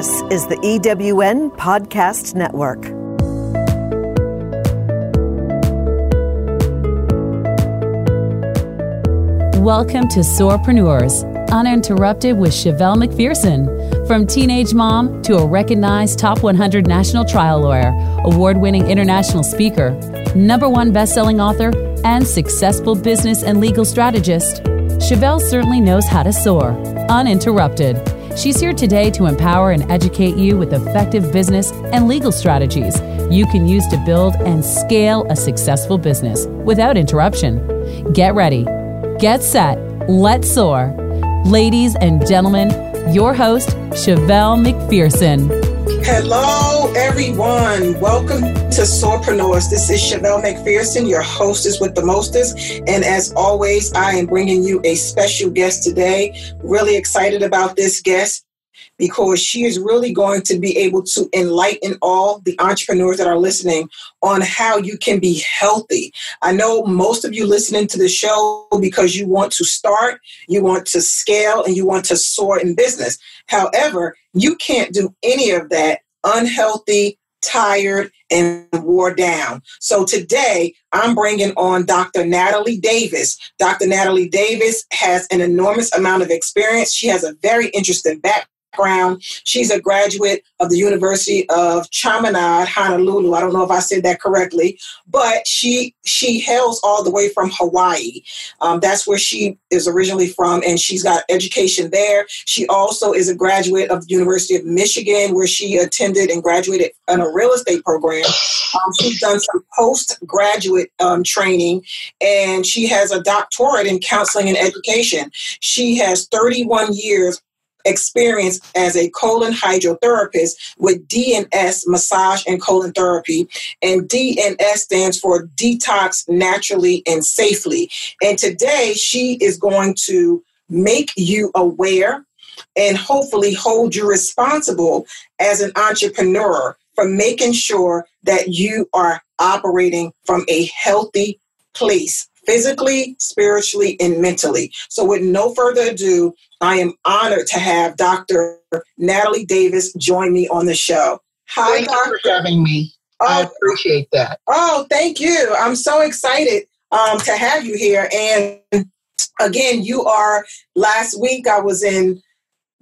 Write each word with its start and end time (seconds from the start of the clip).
This 0.00 0.22
is 0.30 0.46
the 0.46 0.56
EWN 0.56 1.54
Podcast 1.58 2.34
Network. 2.34 2.80
Welcome 9.62 10.08
to 10.08 10.20
Soarpreneurs, 10.20 11.22
uninterrupted 11.50 12.38
with 12.38 12.52
Chevelle 12.52 12.96
McPherson. 12.96 14.06
From 14.06 14.26
teenage 14.26 14.72
mom 14.72 15.20
to 15.20 15.36
a 15.36 15.46
recognized 15.46 16.18
top 16.18 16.42
100 16.42 16.86
national 16.86 17.26
trial 17.26 17.60
lawyer, 17.60 17.92
award 18.24 18.56
winning 18.56 18.86
international 18.86 19.42
speaker, 19.42 19.90
number 20.34 20.66
one 20.66 20.92
best-selling 20.94 21.42
author, 21.42 21.72
and 22.06 22.26
successful 22.26 22.94
business 22.94 23.42
and 23.42 23.60
legal 23.60 23.84
strategist, 23.84 24.62
Chevelle 24.96 25.42
certainly 25.42 25.82
knows 25.82 26.06
how 26.06 26.22
to 26.22 26.32
soar, 26.32 26.70
uninterrupted. 27.10 27.98
She's 28.36 28.58
here 28.60 28.72
today 28.72 29.10
to 29.10 29.26
empower 29.26 29.72
and 29.72 29.90
educate 29.90 30.36
you 30.36 30.56
with 30.56 30.72
effective 30.72 31.32
business 31.32 31.72
and 31.92 32.08
legal 32.08 32.32
strategies 32.32 33.00
you 33.30 33.46
can 33.46 33.68
use 33.68 33.86
to 33.86 33.96
build 34.04 34.34
and 34.36 34.64
scale 34.64 35.24
a 35.30 35.36
successful 35.36 35.98
business 35.98 36.46
without 36.46 36.96
interruption. 36.96 38.12
Get 38.12 38.34
ready, 38.34 38.64
get 39.18 39.42
set, 39.42 39.78
let's 40.08 40.50
soar. 40.50 40.94
Ladies 41.46 41.94
and 41.96 42.26
gentlemen, 42.26 42.70
your 43.14 43.34
host, 43.34 43.70
Chevelle 43.90 44.58
McPherson. 44.58 45.69
Hello, 46.02 46.90
everyone. 46.94 48.00
Welcome 48.00 48.40
to 48.40 48.82
Soarpreneurs. 48.82 49.68
This 49.68 49.90
is 49.90 50.00
Chevelle 50.00 50.42
McPherson, 50.42 51.08
your 51.08 51.20
hostess 51.20 51.78
with 51.78 51.94
the 51.94 52.04
mostest. 52.04 52.58
And 52.86 53.04
as 53.04 53.32
always, 53.34 53.92
I 53.92 54.12
am 54.12 54.26
bringing 54.26 54.64
you 54.64 54.80
a 54.84 54.94
special 54.94 55.50
guest 55.50 55.82
today. 55.82 56.34
Really 56.62 56.96
excited 56.96 57.42
about 57.42 57.76
this 57.76 58.00
guest 58.00 58.46
because 59.00 59.40
she 59.42 59.64
is 59.64 59.78
really 59.78 60.12
going 60.12 60.42
to 60.42 60.58
be 60.58 60.76
able 60.76 61.02
to 61.02 61.26
enlighten 61.32 61.96
all 62.02 62.40
the 62.40 62.54
entrepreneurs 62.60 63.16
that 63.16 63.26
are 63.26 63.38
listening 63.38 63.88
on 64.20 64.42
how 64.42 64.76
you 64.76 64.98
can 64.98 65.18
be 65.18 65.42
healthy. 65.58 66.12
I 66.42 66.52
know 66.52 66.84
most 66.84 67.24
of 67.24 67.32
you 67.32 67.46
listening 67.46 67.86
to 67.88 67.98
the 67.98 68.10
show 68.10 68.68
because 68.78 69.16
you 69.16 69.26
want 69.26 69.52
to 69.52 69.64
start, 69.64 70.20
you 70.48 70.62
want 70.62 70.84
to 70.88 71.00
scale, 71.00 71.64
and 71.64 71.74
you 71.74 71.86
want 71.86 72.04
to 72.06 72.16
soar 72.16 72.60
in 72.60 72.74
business. 72.74 73.16
However, 73.46 74.16
you 74.34 74.54
can't 74.56 74.92
do 74.92 75.14
any 75.22 75.50
of 75.50 75.70
that 75.70 76.00
unhealthy, 76.22 77.18
tired, 77.40 78.12
and 78.30 78.68
wore 78.82 79.14
down. 79.14 79.62
So 79.78 80.04
today, 80.04 80.74
I'm 80.92 81.14
bringing 81.14 81.52
on 81.56 81.86
Dr. 81.86 82.26
Natalie 82.26 82.76
Davis. 82.76 83.38
Dr. 83.58 83.86
Natalie 83.86 84.28
Davis 84.28 84.84
has 84.92 85.26
an 85.30 85.40
enormous 85.40 85.90
amount 85.94 86.22
of 86.22 86.28
experience. 86.28 86.92
She 86.92 87.06
has 87.06 87.24
a 87.24 87.32
very 87.40 87.68
interesting 87.68 88.18
background 88.18 88.48
background. 88.70 89.22
She's 89.22 89.70
a 89.70 89.80
graduate 89.80 90.42
of 90.60 90.70
the 90.70 90.78
University 90.78 91.48
of 91.50 91.90
Chaminade, 91.90 92.68
Honolulu. 92.68 93.34
I 93.34 93.40
don't 93.40 93.52
know 93.52 93.64
if 93.64 93.70
I 93.70 93.80
said 93.80 94.02
that 94.04 94.20
correctly, 94.20 94.78
but 95.06 95.46
she 95.46 95.94
she 96.04 96.40
hails 96.40 96.80
all 96.82 97.02
the 97.02 97.10
way 97.10 97.28
from 97.28 97.50
Hawaii. 97.52 98.22
Um, 98.60 98.80
that's 98.80 99.06
where 99.06 99.18
she 99.18 99.58
is 99.70 99.88
originally 99.88 100.28
from, 100.28 100.62
and 100.66 100.78
she's 100.78 101.02
got 101.02 101.24
education 101.28 101.90
there. 101.90 102.26
She 102.28 102.66
also 102.68 103.12
is 103.12 103.28
a 103.28 103.34
graduate 103.34 103.90
of 103.90 104.06
the 104.06 104.14
University 104.14 104.56
of 104.56 104.64
Michigan, 104.64 105.34
where 105.34 105.46
she 105.46 105.76
attended 105.76 106.30
and 106.30 106.42
graduated 106.42 106.90
in 107.08 107.20
a 107.20 107.32
real 107.32 107.52
estate 107.52 107.84
program. 107.84 108.24
Um, 108.26 108.92
she's 109.00 109.20
done 109.20 109.40
some 109.40 109.64
postgraduate 109.76 110.90
um, 111.00 111.24
training, 111.24 111.82
and 112.20 112.66
she 112.66 112.86
has 112.88 113.10
a 113.10 113.22
doctorate 113.22 113.86
in 113.86 113.98
counseling 113.98 114.48
and 114.48 114.58
education. 114.58 115.30
She 115.60 115.96
has 115.98 116.28
31 116.28 116.92
years 116.92 117.40
experience 117.84 118.60
as 118.76 118.96
a 118.96 119.10
colon 119.10 119.52
hydrotherapist 119.52 120.74
with 120.78 121.06
DNS 121.08 121.82
massage 121.86 122.42
and 122.46 122.60
colon 122.60 122.92
therapy. 122.92 123.48
And 123.82 124.08
DNS 124.08 124.76
stands 124.76 125.18
for 125.18 125.46
detox 125.56 126.28
naturally 126.28 127.02
and 127.06 127.24
safely. 127.24 127.90
And 128.22 128.38
today 128.38 128.94
she 128.94 129.34
is 129.34 129.56
going 129.56 129.94
to 130.06 130.42
make 130.68 131.10
you 131.16 131.50
aware 131.54 132.24
and 132.76 132.96
hopefully 132.96 133.54
hold 133.54 133.94
you 133.94 134.08
responsible 134.08 135.06
as 135.40 135.60
an 135.60 135.72
entrepreneur 135.76 136.76
for 136.94 137.08
making 137.08 137.52
sure 137.52 138.06
that 138.22 138.48
you 138.48 138.88
are 138.92 139.22
operating 139.38 140.12
from 140.24 140.44
a 140.48 140.66
healthy 140.66 141.40
place 141.74 142.28
physically, 142.50 143.14
spiritually, 143.18 143.96
and 144.00 144.20
mentally. 144.20 144.72
So, 144.88 145.04
with 145.04 145.22
no 145.22 145.54
further 145.54 145.90
ado, 145.90 146.34
I 146.60 146.76
am 146.76 146.94
honored 147.04 147.46
to 147.48 147.58
have 147.58 147.96
Dr. 147.96 148.58
Natalie 148.98 149.44
Davis 149.44 149.92
join 149.94 150.32
me 150.32 150.48
on 150.48 150.66
the 150.66 150.74
show. 150.74 151.20
Hi, 151.50 151.76
thank 151.76 151.88
Doctor. 151.88 152.10
you 152.10 152.18
for 152.22 152.28
having 152.30 152.62
me. 152.62 152.92
Oh, 153.20 153.26
I 153.28 153.42
appreciate 153.42 154.08
that. 154.12 154.40
Oh, 154.48 154.86
thank 154.90 155.20
you. 155.20 155.54
I'm 155.58 155.76
so 155.76 156.00
excited 156.00 156.64
um, 156.90 157.18
to 157.20 157.36
have 157.36 157.64
you 157.64 157.76
here. 157.76 158.08
And 158.12 158.86
again, 159.40 159.82
you 159.84 160.04
are. 160.04 160.44
Last 160.74 161.20
week, 161.20 161.46
I 161.46 161.60
was 161.60 161.84
in 161.84 162.20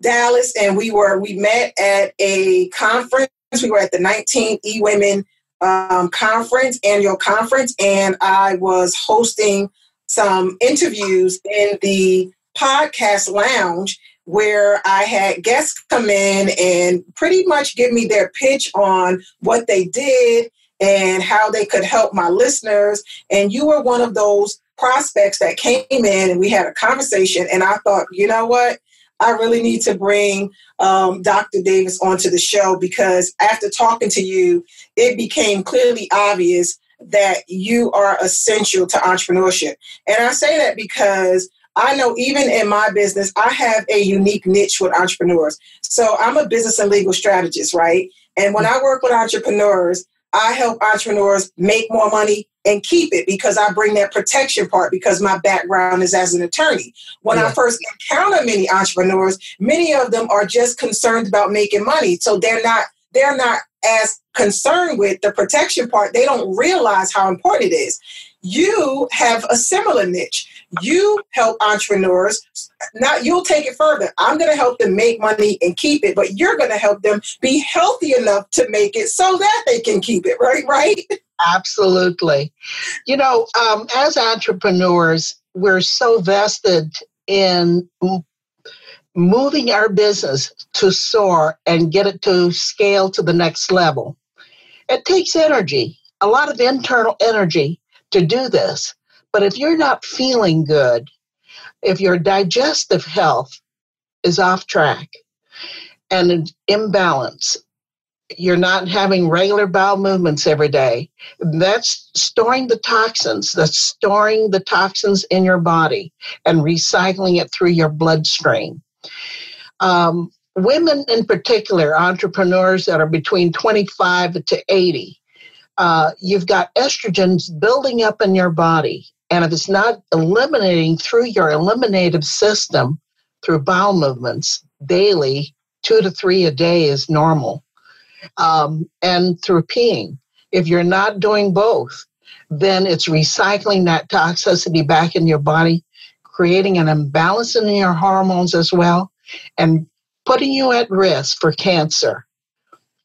Dallas, 0.00 0.52
and 0.60 0.76
we 0.76 0.90
were 0.90 1.18
we 1.18 1.34
met 1.34 1.74
at 1.78 2.14
a 2.18 2.68
conference. 2.70 3.28
We 3.62 3.70
were 3.70 3.80
at 3.80 3.92
the 3.92 3.98
19 3.98 4.60
E 4.64 4.80
Women 4.80 5.24
um, 5.60 6.08
conference, 6.10 6.78
annual 6.84 7.16
conference, 7.16 7.74
and 7.78 8.16
I 8.20 8.56
was 8.56 8.94
hosting 8.94 9.70
some 10.06 10.56
interviews 10.60 11.40
in 11.44 11.78
the 11.82 12.32
podcast 12.56 13.30
lounge 13.30 13.98
where 14.24 14.82
I 14.84 15.04
had 15.04 15.42
guests 15.42 15.82
come 15.88 16.10
in 16.10 16.50
and 16.60 17.02
pretty 17.14 17.46
much 17.46 17.76
give 17.76 17.92
me 17.92 18.06
their 18.06 18.30
pitch 18.30 18.70
on 18.74 19.22
what 19.40 19.66
they 19.66 19.86
did 19.86 20.50
and 20.80 21.22
how 21.22 21.50
they 21.50 21.64
could 21.64 21.84
help 21.84 22.12
my 22.12 22.28
listeners. 22.28 23.02
And 23.30 23.52
you 23.52 23.66
were 23.66 23.82
one 23.82 24.00
of 24.00 24.14
those 24.14 24.60
prospects 24.76 25.38
that 25.38 25.56
came 25.56 25.84
in 25.90 26.30
and 26.30 26.38
we 26.38 26.50
had 26.50 26.66
a 26.66 26.72
conversation. 26.72 27.46
And 27.50 27.62
I 27.62 27.78
thought, 27.78 28.06
you 28.12 28.26
know 28.26 28.46
what? 28.46 28.78
I 29.20 29.30
really 29.32 29.62
need 29.62 29.80
to 29.82 29.96
bring 29.96 30.50
um, 30.78 31.22
Dr. 31.22 31.62
Davis 31.62 32.00
onto 32.00 32.30
the 32.30 32.38
show 32.38 32.78
because 32.78 33.34
after 33.40 33.68
talking 33.68 34.10
to 34.10 34.22
you, 34.22 34.64
it 34.96 35.16
became 35.16 35.62
clearly 35.62 36.08
obvious 36.12 36.78
that 37.00 37.38
you 37.48 37.90
are 37.92 38.18
essential 38.20 38.86
to 38.86 38.98
entrepreneurship. 38.98 39.74
And 40.06 40.18
I 40.18 40.32
say 40.32 40.58
that 40.58 40.76
because 40.76 41.48
I 41.76 41.94
know 41.94 42.14
even 42.16 42.50
in 42.50 42.68
my 42.68 42.90
business, 42.90 43.32
I 43.36 43.50
have 43.50 43.84
a 43.88 44.02
unique 44.02 44.46
niche 44.46 44.80
with 44.80 44.92
entrepreneurs. 44.92 45.58
So 45.82 46.16
I'm 46.18 46.36
a 46.36 46.48
business 46.48 46.78
and 46.78 46.90
legal 46.90 47.12
strategist, 47.12 47.72
right? 47.72 48.10
And 48.36 48.52
when 48.52 48.66
I 48.66 48.80
work 48.82 49.02
with 49.02 49.12
entrepreneurs, 49.12 50.04
I 50.32 50.52
help 50.52 50.82
entrepreneurs 50.82 51.50
make 51.56 51.86
more 51.90 52.10
money 52.10 52.48
and 52.64 52.82
keep 52.82 53.12
it 53.14 53.26
because 53.26 53.56
I 53.56 53.72
bring 53.72 53.94
that 53.94 54.12
protection 54.12 54.68
part 54.68 54.92
because 54.92 55.22
my 55.22 55.38
background 55.38 56.02
is 56.02 56.12
as 56.12 56.34
an 56.34 56.42
attorney. 56.42 56.92
When 57.22 57.38
yeah. 57.38 57.46
I 57.46 57.52
first 57.52 57.80
encounter 58.10 58.44
many 58.44 58.70
entrepreneurs, 58.70 59.38
many 59.58 59.94
of 59.94 60.10
them 60.10 60.28
are 60.30 60.44
just 60.44 60.78
concerned 60.78 61.28
about 61.28 61.50
making 61.50 61.84
money. 61.84 62.16
So 62.16 62.38
they're 62.38 62.62
not 62.62 62.86
they're 63.14 63.36
not 63.36 63.60
as 63.84 64.20
concerned 64.34 64.98
with 64.98 65.20
the 65.22 65.32
protection 65.32 65.88
part. 65.88 66.12
They 66.12 66.24
don't 66.24 66.54
realize 66.56 67.12
how 67.12 67.28
important 67.28 67.72
it 67.72 67.74
is. 67.74 67.98
You 68.48 69.08
have 69.12 69.44
a 69.50 69.56
similar 69.56 70.06
niche. 70.06 70.64
You 70.80 71.20
help 71.30 71.58
entrepreneurs. 71.60 72.40
Now 72.94 73.16
you'll 73.16 73.44
take 73.44 73.66
it 73.66 73.76
further. 73.76 74.10
I'm 74.18 74.38
going 74.38 74.50
to 74.50 74.56
help 74.56 74.78
them 74.78 74.96
make 74.96 75.20
money 75.20 75.58
and 75.60 75.76
keep 75.76 76.02
it, 76.02 76.14
but 76.14 76.38
you're 76.38 76.56
going 76.56 76.70
to 76.70 76.78
help 76.78 77.02
them 77.02 77.20
be 77.42 77.58
healthy 77.58 78.12
enough 78.16 78.48
to 78.50 78.66
make 78.70 78.96
it 78.96 79.08
so 79.08 79.36
that 79.36 79.64
they 79.66 79.80
can 79.80 80.00
keep 80.00 80.24
it. 80.24 80.38
Right? 80.40 80.64
Right? 80.66 81.00
Absolutely. 81.54 82.52
You 83.06 83.18
know, 83.18 83.46
um, 83.60 83.86
as 83.94 84.16
entrepreneurs, 84.16 85.34
we're 85.54 85.82
so 85.82 86.20
vested 86.20 86.94
in 87.26 87.88
moving 89.14 89.70
our 89.70 89.90
business 89.90 90.52
to 90.74 90.90
soar 90.90 91.58
and 91.66 91.92
get 91.92 92.06
it 92.06 92.22
to 92.22 92.50
scale 92.52 93.10
to 93.10 93.22
the 93.22 93.32
next 93.32 93.70
level. 93.70 94.16
It 94.88 95.04
takes 95.04 95.36
energy, 95.36 95.98
a 96.22 96.26
lot 96.26 96.50
of 96.50 96.60
internal 96.60 97.16
energy 97.20 97.80
to 98.10 98.24
do 98.24 98.48
this. 98.48 98.94
But 99.32 99.42
if 99.42 99.58
you're 99.58 99.76
not 99.76 100.04
feeling 100.04 100.64
good, 100.64 101.08
if 101.82 102.00
your 102.00 102.18
digestive 102.18 103.04
health 103.04 103.50
is 104.22 104.38
off 104.38 104.66
track 104.66 105.08
and 106.10 106.30
an 106.30 106.44
imbalance, 106.66 107.56
you're 108.36 108.56
not 108.56 108.88
having 108.88 109.28
regular 109.28 109.66
bowel 109.66 109.96
movements 109.96 110.46
every 110.46 110.68
day, 110.68 111.08
that's 111.52 112.10
storing 112.14 112.68
the 112.68 112.78
toxins, 112.78 113.52
that's 113.52 113.78
storing 113.78 114.50
the 114.50 114.60
toxins 114.60 115.24
in 115.24 115.44
your 115.44 115.58
body 115.58 116.12
and 116.44 116.60
recycling 116.60 117.40
it 117.40 117.50
through 117.52 117.70
your 117.70 117.88
bloodstream. 117.88 118.82
Um, 119.80 120.30
women 120.56 121.04
in 121.08 121.24
particular, 121.24 121.98
entrepreneurs 121.98 122.84
that 122.86 123.00
are 123.00 123.06
between 123.06 123.52
25 123.52 124.44
to 124.44 124.64
80, 124.68 125.17
uh, 125.78 126.10
you've 126.20 126.46
got 126.46 126.74
estrogens 126.74 127.48
building 127.58 128.02
up 128.02 128.20
in 128.20 128.34
your 128.34 128.50
body. 128.50 129.06
And 129.30 129.44
if 129.44 129.52
it's 129.52 129.68
not 129.68 130.00
eliminating 130.12 130.96
through 130.98 131.26
your 131.26 131.50
eliminative 131.50 132.24
system, 132.24 133.00
through 133.44 133.60
bowel 133.60 133.94
movements 133.94 134.64
daily 134.84 135.54
two 135.82 136.00
to 136.02 136.10
three 136.10 136.44
a 136.44 136.50
day 136.50 136.84
is 136.84 137.08
normal. 137.08 137.64
Um, 138.36 138.88
and 139.00 139.40
through 139.44 139.62
peeing. 139.62 140.18
If 140.50 140.66
you're 140.66 140.82
not 140.82 141.20
doing 141.20 141.54
both, 141.54 142.04
then 142.50 142.86
it's 142.86 143.08
recycling 143.08 143.84
that 143.84 144.08
toxicity 144.08 144.86
back 144.86 145.14
in 145.14 145.26
your 145.26 145.38
body, 145.38 145.84
creating 146.24 146.78
an 146.78 146.88
imbalance 146.88 147.54
in 147.54 147.68
your 147.68 147.92
hormones 147.92 148.54
as 148.54 148.72
well, 148.72 149.12
and 149.56 149.86
putting 150.24 150.52
you 150.52 150.72
at 150.72 150.90
risk 150.90 151.38
for 151.40 151.52
cancer. 151.52 152.26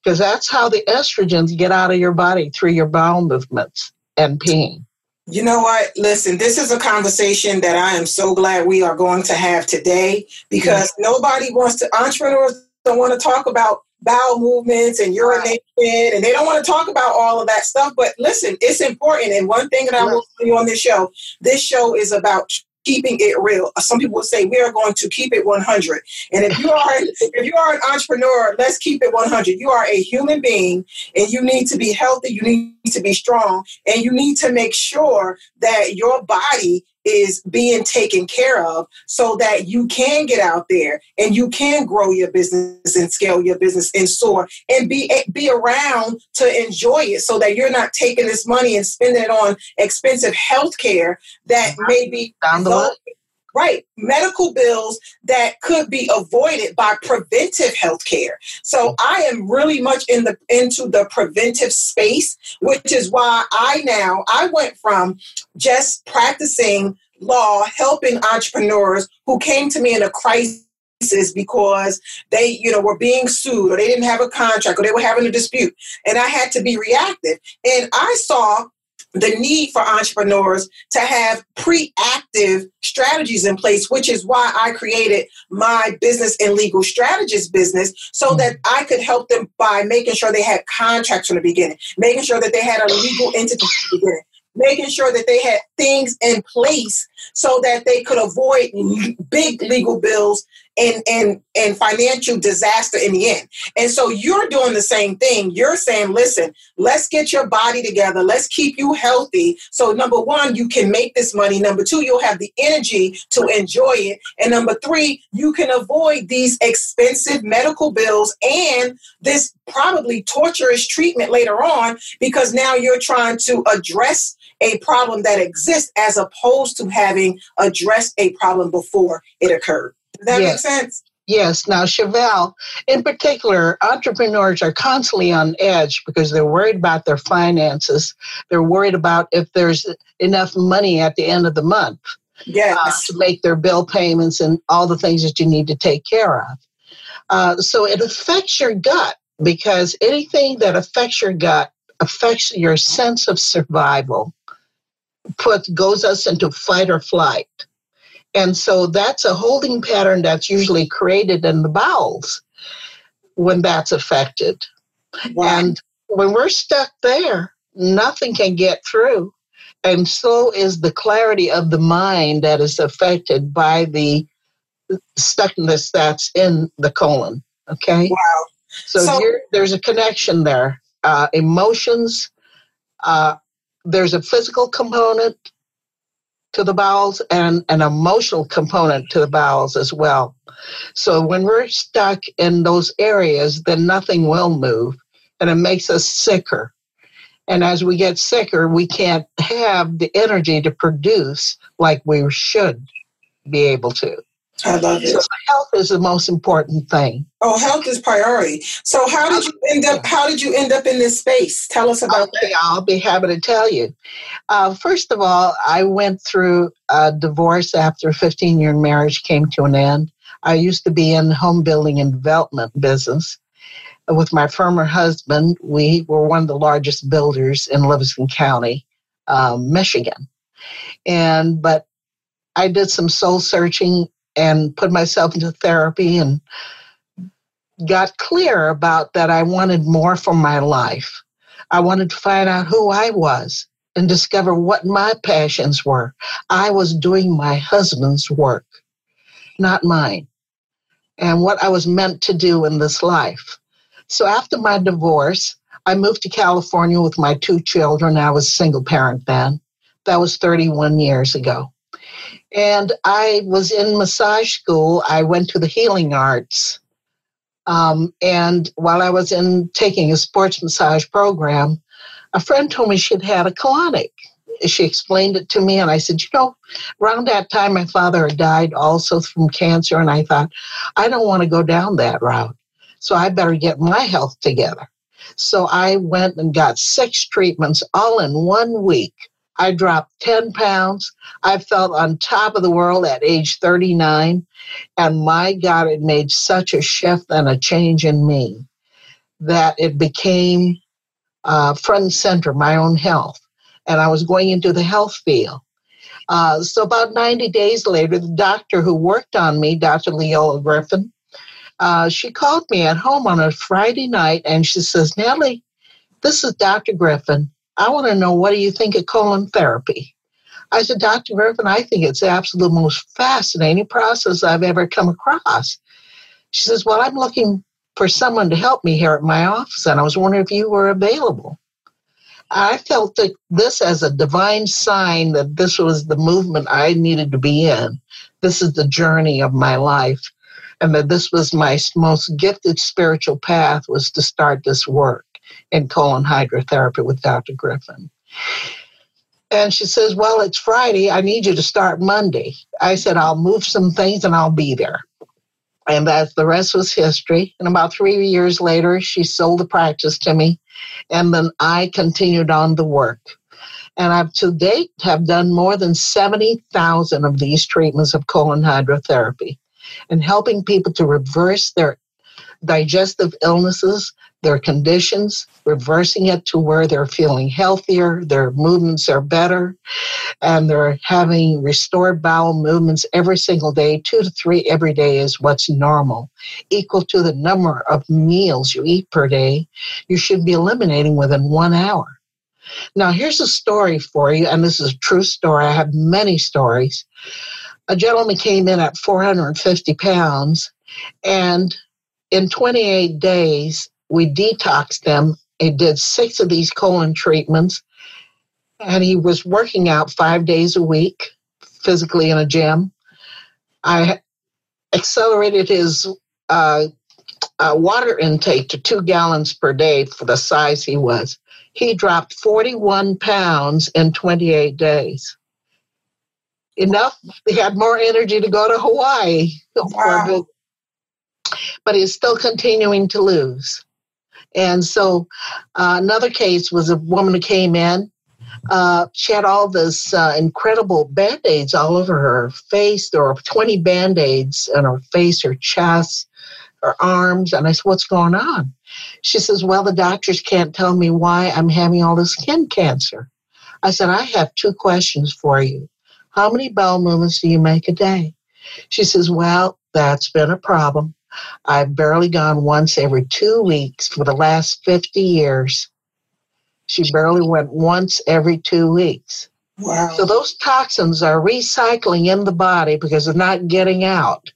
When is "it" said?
23.20-23.40, 25.34-25.46, 29.04-29.14, 47.04-47.22, 49.24-49.30, 113.96-114.20, 129.40-129.52, 147.86-148.02, 195.50-195.56, 205.04-205.10, 275.36-275.50, 295.88-296.02, 299.78-299.98, 376.28-376.46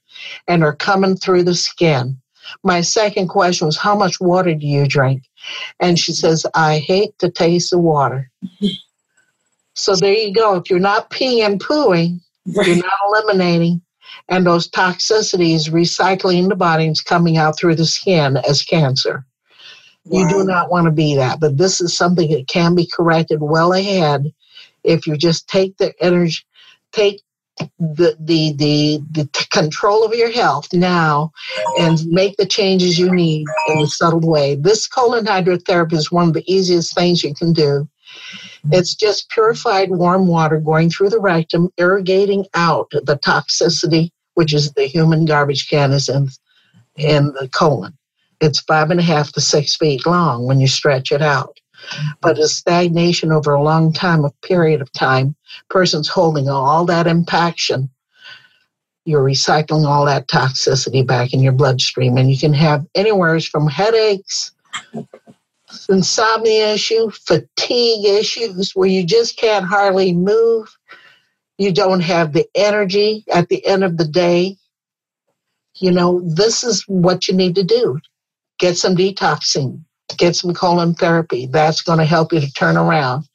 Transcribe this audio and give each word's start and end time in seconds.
and 0.47 0.63
are 0.63 0.75
coming 0.75 1.15
through 1.15 1.43
the 1.43 1.55
skin. 1.55 2.17
My 2.63 2.81
second 2.81 3.27
question 3.27 3.65
was, 3.65 3.77
How 3.77 3.95
much 3.95 4.19
water 4.19 4.53
do 4.53 4.65
you 4.65 4.87
drink? 4.87 5.23
And 5.79 5.97
she 5.97 6.11
mm-hmm. 6.11 6.27
says, 6.27 6.45
I 6.53 6.79
hate 6.79 7.17
the 7.19 7.31
taste 7.31 7.73
of 7.73 7.79
water. 7.79 8.29
so 9.73 9.95
there 9.95 10.13
you 10.13 10.33
go. 10.33 10.55
If 10.55 10.69
you're 10.69 10.79
not 10.79 11.09
peeing 11.09 11.45
and 11.45 11.59
pooing, 11.59 12.21
right. 12.55 12.67
you're 12.67 12.77
not 12.77 12.93
eliminating 13.07 13.81
and 14.29 14.45
those 14.45 14.69
toxicities 14.69 15.69
recycling 15.69 16.49
the 16.49 16.55
body 16.55 16.85
and 16.85 17.05
coming 17.05 17.37
out 17.37 17.57
through 17.57 17.75
the 17.75 17.85
skin 17.85 18.37
as 18.37 18.61
cancer. 18.61 19.25
Wow. 20.05 20.19
You 20.19 20.29
do 20.29 20.43
not 20.45 20.69
want 20.71 20.85
to 20.85 20.91
be 20.91 21.15
that, 21.15 21.39
but 21.39 21.57
this 21.57 21.81
is 21.81 21.95
something 21.95 22.31
that 22.31 22.47
can 22.47 22.75
be 22.75 22.89
corrected 22.91 23.41
well 23.41 23.73
ahead 23.73 24.31
if 24.83 25.05
you 25.05 25.17
just 25.17 25.47
take 25.47 25.77
the 25.77 25.93
energy, 26.01 26.43
take 26.91 27.21
the, 27.79 28.15
the 28.19 28.53
the 28.53 29.01
the 29.11 29.47
control 29.51 30.05
of 30.05 30.13
your 30.13 30.31
health 30.31 30.71
now 30.73 31.31
and 31.79 32.05
make 32.05 32.37
the 32.37 32.45
changes 32.45 32.99
you 32.99 33.11
need 33.11 33.47
in 33.69 33.79
a 33.79 33.87
subtle 33.87 34.19
way. 34.19 34.55
This 34.55 34.87
colon 34.87 35.25
hydrotherapy 35.25 35.93
is 35.93 36.11
one 36.11 36.27
of 36.27 36.33
the 36.33 36.43
easiest 36.51 36.93
things 36.93 37.23
you 37.23 37.33
can 37.33 37.53
do. 37.53 37.89
It's 38.71 38.95
just 38.95 39.29
purified 39.29 39.89
warm 39.89 40.27
water 40.27 40.59
going 40.59 40.89
through 40.89 41.09
the 41.09 41.19
rectum, 41.19 41.69
irrigating 41.77 42.45
out 42.53 42.91
the 42.91 43.17
toxicity 43.17 44.11
which 44.37 44.53
is 44.53 44.71
the 44.73 44.85
human 44.85 45.25
garbage 45.25 45.67
can, 45.67 45.91
is 45.91 46.07
in, 46.07 46.29
in 46.95 47.33
the 47.39 47.49
colon. 47.51 47.97
It's 48.39 48.59
five 48.59 48.91
and 48.91 48.99
a 48.99 49.03
half 49.03 49.31
to 49.31 49.41
six 49.41 49.75
feet 49.75 50.05
long 50.05 50.45
when 50.45 50.59
you 50.59 50.67
stretch 50.67 51.11
it 51.11 51.23
out. 51.23 51.59
But 52.21 52.37
a 52.37 52.47
stagnation 52.47 53.31
over 53.31 53.53
a 53.53 53.63
long 53.63 53.91
time, 53.91 54.23
a 54.23 54.29
period 54.43 54.79
of 54.79 54.91
time, 54.91 55.35
person's 55.71 56.07
holding 56.07 56.49
all 56.49 56.85
that 56.85 57.07
impaction. 57.07 57.89
You're 59.05 59.23
recycling 59.23 59.87
all 59.87 60.05
that 60.05 60.27
toxicity 60.27 61.03
back 61.03 61.33
in 61.33 61.41
your 61.41 61.53
bloodstream, 61.53 62.15
and 62.15 62.29
you 62.29 62.37
can 62.37 62.53
have 62.53 62.85
anywhere 62.93 63.39
from 63.39 63.67
headaches, 63.67 64.51
insomnia 65.89 66.75
issue, 66.75 67.09
fatigue 67.09 68.05
issues 68.05 68.73
where 68.75 68.87
you 68.87 69.03
just 69.03 69.35
can't 69.35 69.65
hardly 69.65 70.13
move, 70.13 70.76
you 71.57 71.71
don't 71.73 72.01
have 72.01 72.33
the 72.33 72.47
energy 72.55 73.25
at 73.33 73.49
the 73.49 73.65
end 73.65 73.83
of 73.83 73.97
the 73.97 74.07
day. 74.07 74.57
You 75.75 75.91
know, 75.91 76.21
this 76.21 76.63
is 76.63 76.83
what 76.87 77.27
you 77.27 77.35
need 77.35 77.55
to 77.55 77.63
do 77.63 77.99
get 78.59 78.77
some 78.77 78.95
detoxing, 78.95 79.83
get 80.17 80.35
some 80.35 80.53
colon 80.53 80.93
therapy. 80.95 81.47
That's 81.47 81.81
going 81.81 81.99
to 81.99 82.05
help 82.05 82.33
you 82.33 82.39
to 82.39 82.51
turn 82.53 82.77
around. 82.77 83.27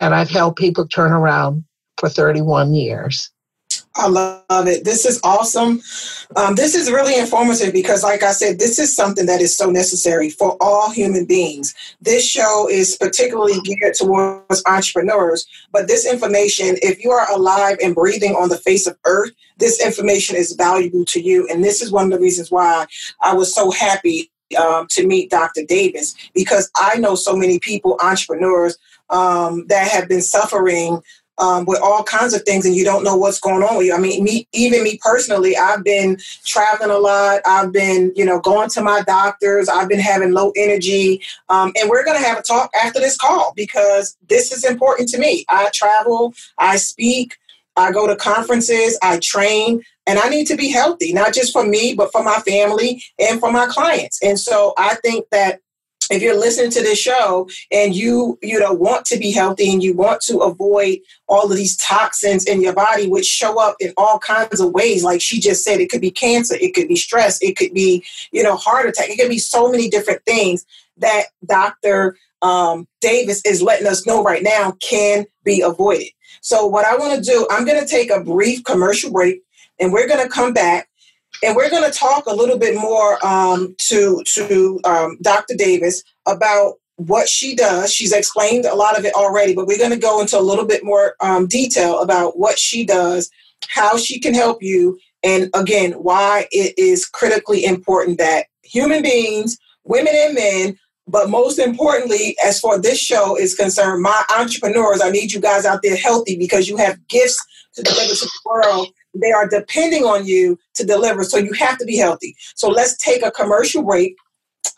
And 0.00 0.14
I've 0.14 0.30
helped 0.30 0.58
people 0.58 0.86
turn 0.86 1.12
around 1.12 1.64
for 1.98 2.08
31 2.08 2.74
years. 2.74 3.30
I 3.98 4.06
love 4.06 4.68
it. 4.68 4.84
This 4.84 5.04
is 5.04 5.20
awesome. 5.24 5.82
Um, 6.36 6.54
this 6.54 6.76
is 6.76 6.88
really 6.90 7.18
informative 7.18 7.72
because, 7.72 8.04
like 8.04 8.22
I 8.22 8.30
said, 8.30 8.60
this 8.60 8.78
is 8.78 8.94
something 8.94 9.26
that 9.26 9.40
is 9.40 9.56
so 9.56 9.70
necessary 9.70 10.30
for 10.30 10.56
all 10.60 10.90
human 10.90 11.24
beings. 11.24 11.74
This 12.00 12.24
show 12.24 12.68
is 12.70 12.96
particularly 12.96 13.60
geared 13.62 13.94
towards 13.94 14.62
entrepreneurs, 14.66 15.46
but 15.72 15.88
this 15.88 16.06
information, 16.06 16.76
if 16.80 17.02
you 17.02 17.10
are 17.10 17.30
alive 17.32 17.78
and 17.82 17.94
breathing 17.94 18.36
on 18.36 18.48
the 18.48 18.58
face 18.58 18.86
of 18.86 18.96
earth, 19.04 19.32
this 19.58 19.84
information 19.84 20.36
is 20.36 20.52
valuable 20.52 21.04
to 21.06 21.20
you. 21.20 21.48
And 21.50 21.64
this 21.64 21.82
is 21.82 21.90
one 21.90 22.04
of 22.04 22.12
the 22.12 22.20
reasons 22.20 22.52
why 22.52 22.86
I 23.20 23.34
was 23.34 23.52
so 23.52 23.72
happy 23.72 24.30
um, 24.56 24.86
to 24.90 25.06
meet 25.06 25.30
Dr. 25.30 25.64
Davis 25.64 26.14
because 26.34 26.70
I 26.76 26.98
know 26.98 27.16
so 27.16 27.36
many 27.36 27.58
people, 27.58 27.98
entrepreneurs, 28.00 28.78
um, 29.10 29.66
that 29.68 29.88
have 29.88 30.08
been 30.08 30.22
suffering 30.22 31.02
um, 31.38 31.64
with 31.66 31.80
all 31.80 32.02
kinds 32.02 32.34
of 32.34 32.42
things 32.42 32.66
and 32.66 32.74
you 32.74 32.84
don't 32.84 33.04
know 33.04 33.16
what's 33.16 33.40
going 33.40 33.62
on 33.62 33.76
with 33.76 33.86
you. 33.86 33.94
I 33.94 33.98
mean, 33.98 34.24
me, 34.24 34.48
even 34.52 34.82
me 34.82 34.98
personally, 35.02 35.56
I've 35.56 35.84
been 35.84 36.18
traveling 36.44 36.90
a 36.90 36.98
lot. 36.98 37.40
I've 37.46 37.72
been, 37.72 38.12
you 38.16 38.24
know, 38.24 38.40
going 38.40 38.70
to 38.70 38.82
my 38.82 39.02
doctors. 39.02 39.68
I've 39.68 39.88
been 39.88 40.00
having 40.00 40.32
low 40.32 40.52
energy. 40.56 41.22
Um, 41.48 41.72
and 41.80 41.88
we're 41.88 42.04
going 42.04 42.18
to 42.18 42.26
have 42.26 42.38
a 42.38 42.42
talk 42.42 42.70
after 42.80 43.00
this 43.00 43.16
call 43.16 43.52
because 43.56 44.16
this 44.28 44.52
is 44.52 44.64
important 44.64 45.08
to 45.10 45.18
me. 45.18 45.44
I 45.48 45.70
travel, 45.72 46.34
I 46.58 46.76
speak, 46.76 47.36
I 47.76 47.92
go 47.92 48.06
to 48.06 48.16
conferences, 48.16 48.98
I 49.02 49.20
train, 49.22 49.82
and 50.06 50.18
I 50.18 50.28
need 50.28 50.46
to 50.48 50.56
be 50.56 50.70
healthy, 50.70 51.12
not 51.12 51.32
just 51.32 51.52
for 51.52 51.64
me, 51.64 51.94
but 51.94 52.10
for 52.10 52.24
my 52.24 52.40
family 52.40 53.02
and 53.18 53.38
for 53.38 53.52
my 53.52 53.66
clients. 53.66 54.20
And 54.22 54.38
so 54.38 54.74
I 54.76 54.96
think 54.96 55.26
that 55.30 55.60
if 56.10 56.22
you're 56.22 56.38
listening 56.38 56.70
to 56.70 56.82
this 56.82 56.98
show 56.98 57.48
and 57.70 57.94
you 57.94 58.38
you 58.42 58.58
know 58.58 58.72
want 58.72 59.04
to 59.06 59.18
be 59.18 59.32
healthy 59.32 59.72
and 59.72 59.82
you 59.82 59.94
want 59.94 60.20
to 60.22 60.38
avoid 60.38 60.98
all 61.28 61.50
of 61.50 61.56
these 61.56 61.76
toxins 61.76 62.44
in 62.44 62.62
your 62.62 62.72
body 62.72 63.08
which 63.08 63.26
show 63.26 63.60
up 63.60 63.76
in 63.80 63.92
all 63.96 64.18
kinds 64.18 64.60
of 64.60 64.72
ways 64.72 65.04
like 65.04 65.20
she 65.20 65.40
just 65.40 65.64
said 65.64 65.80
it 65.80 65.90
could 65.90 66.00
be 66.00 66.10
cancer 66.10 66.56
it 66.60 66.74
could 66.74 66.88
be 66.88 66.96
stress 66.96 67.38
it 67.42 67.56
could 67.56 67.72
be 67.72 68.04
you 68.32 68.42
know 68.42 68.56
heart 68.56 68.88
attack 68.88 69.08
it 69.08 69.18
could 69.18 69.28
be 69.28 69.38
so 69.38 69.70
many 69.70 69.88
different 69.88 70.22
things 70.24 70.64
that 70.96 71.24
dr 71.46 72.16
um, 72.40 72.86
davis 73.00 73.42
is 73.44 73.62
letting 73.62 73.86
us 73.86 74.06
know 74.06 74.22
right 74.22 74.44
now 74.44 74.70
can 74.80 75.26
be 75.44 75.60
avoided. 75.60 76.08
So 76.40 76.66
what 76.66 76.86
i 76.86 76.96
want 76.96 77.16
to 77.16 77.30
do 77.30 77.46
i'm 77.50 77.64
going 77.64 77.80
to 77.80 77.88
take 77.88 78.10
a 78.10 78.22
brief 78.22 78.64
commercial 78.64 79.10
break 79.10 79.42
and 79.80 79.92
we're 79.92 80.08
going 80.08 80.22
to 80.22 80.32
come 80.32 80.52
back 80.52 80.88
and 81.42 81.56
we're 81.56 81.70
going 81.70 81.90
to 81.90 81.96
talk 81.96 82.26
a 82.26 82.34
little 82.34 82.58
bit 82.58 82.74
more 82.74 83.24
um, 83.24 83.74
to 83.88 84.22
to 84.26 84.80
um, 84.84 85.18
Dr. 85.22 85.54
Davis 85.56 86.02
about 86.26 86.74
what 86.96 87.28
she 87.28 87.54
does. 87.54 87.92
She's 87.92 88.12
explained 88.12 88.64
a 88.64 88.74
lot 88.74 88.98
of 88.98 89.04
it 89.04 89.14
already, 89.14 89.54
but 89.54 89.66
we're 89.66 89.78
going 89.78 89.92
to 89.92 89.98
go 89.98 90.20
into 90.20 90.38
a 90.38 90.42
little 90.42 90.66
bit 90.66 90.84
more 90.84 91.14
um, 91.20 91.46
detail 91.46 92.00
about 92.00 92.38
what 92.38 92.58
she 92.58 92.84
does, 92.84 93.30
how 93.68 93.96
she 93.96 94.18
can 94.18 94.34
help 94.34 94.62
you, 94.62 94.98
and 95.22 95.48
again, 95.54 95.92
why 95.92 96.46
it 96.50 96.74
is 96.76 97.06
critically 97.06 97.64
important 97.64 98.18
that 98.18 98.46
human 98.62 99.02
beings, 99.02 99.56
women 99.84 100.12
and 100.14 100.34
men, 100.34 100.78
but 101.06 101.30
most 101.30 101.58
importantly, 101.58 102.36
as 102.44 102.60
far 102.60 102.78
this 102.78 102.98
show 102.98 103.36
is 103.36 103.54
concerned, 103.54 104.02
my 104.02 104.24
entrepreneurs, 104.36 105.00
I 105.00 105.10
need 105.10 105.32
you 105.32 105.40
guys 105.40 105.64
out 105.64 105.80
there 105.82 105.96
healthy 105.96 106.36
because 106.36 106.68
you 106.68 106.76
have 106.76 107.06
gifts 107.08 107.42
to 107.74 107.82
deliver 107.82 108.14
to 108.14 108.24
the 108.24 108.40
world 108.44 108.88
they 109.14 109.32
are 109.32 109.48
depending 109.48 110.04
on 110.04 110.26
you 110.26 110.58
to 110.74 110.84
deliver. 110.84 111.24
So 111.24 111.38
you 111.38 111.52
have 111.54 111.78
to 111.78 111.84
be 111.84 111.96
healthy. 111.96 112.36
So 112.54 112.68
let's 112.68 112.96
take 112.96 113.24
a 113.24 113.30
commercial 113.30 113.82
break. 113.82 114.16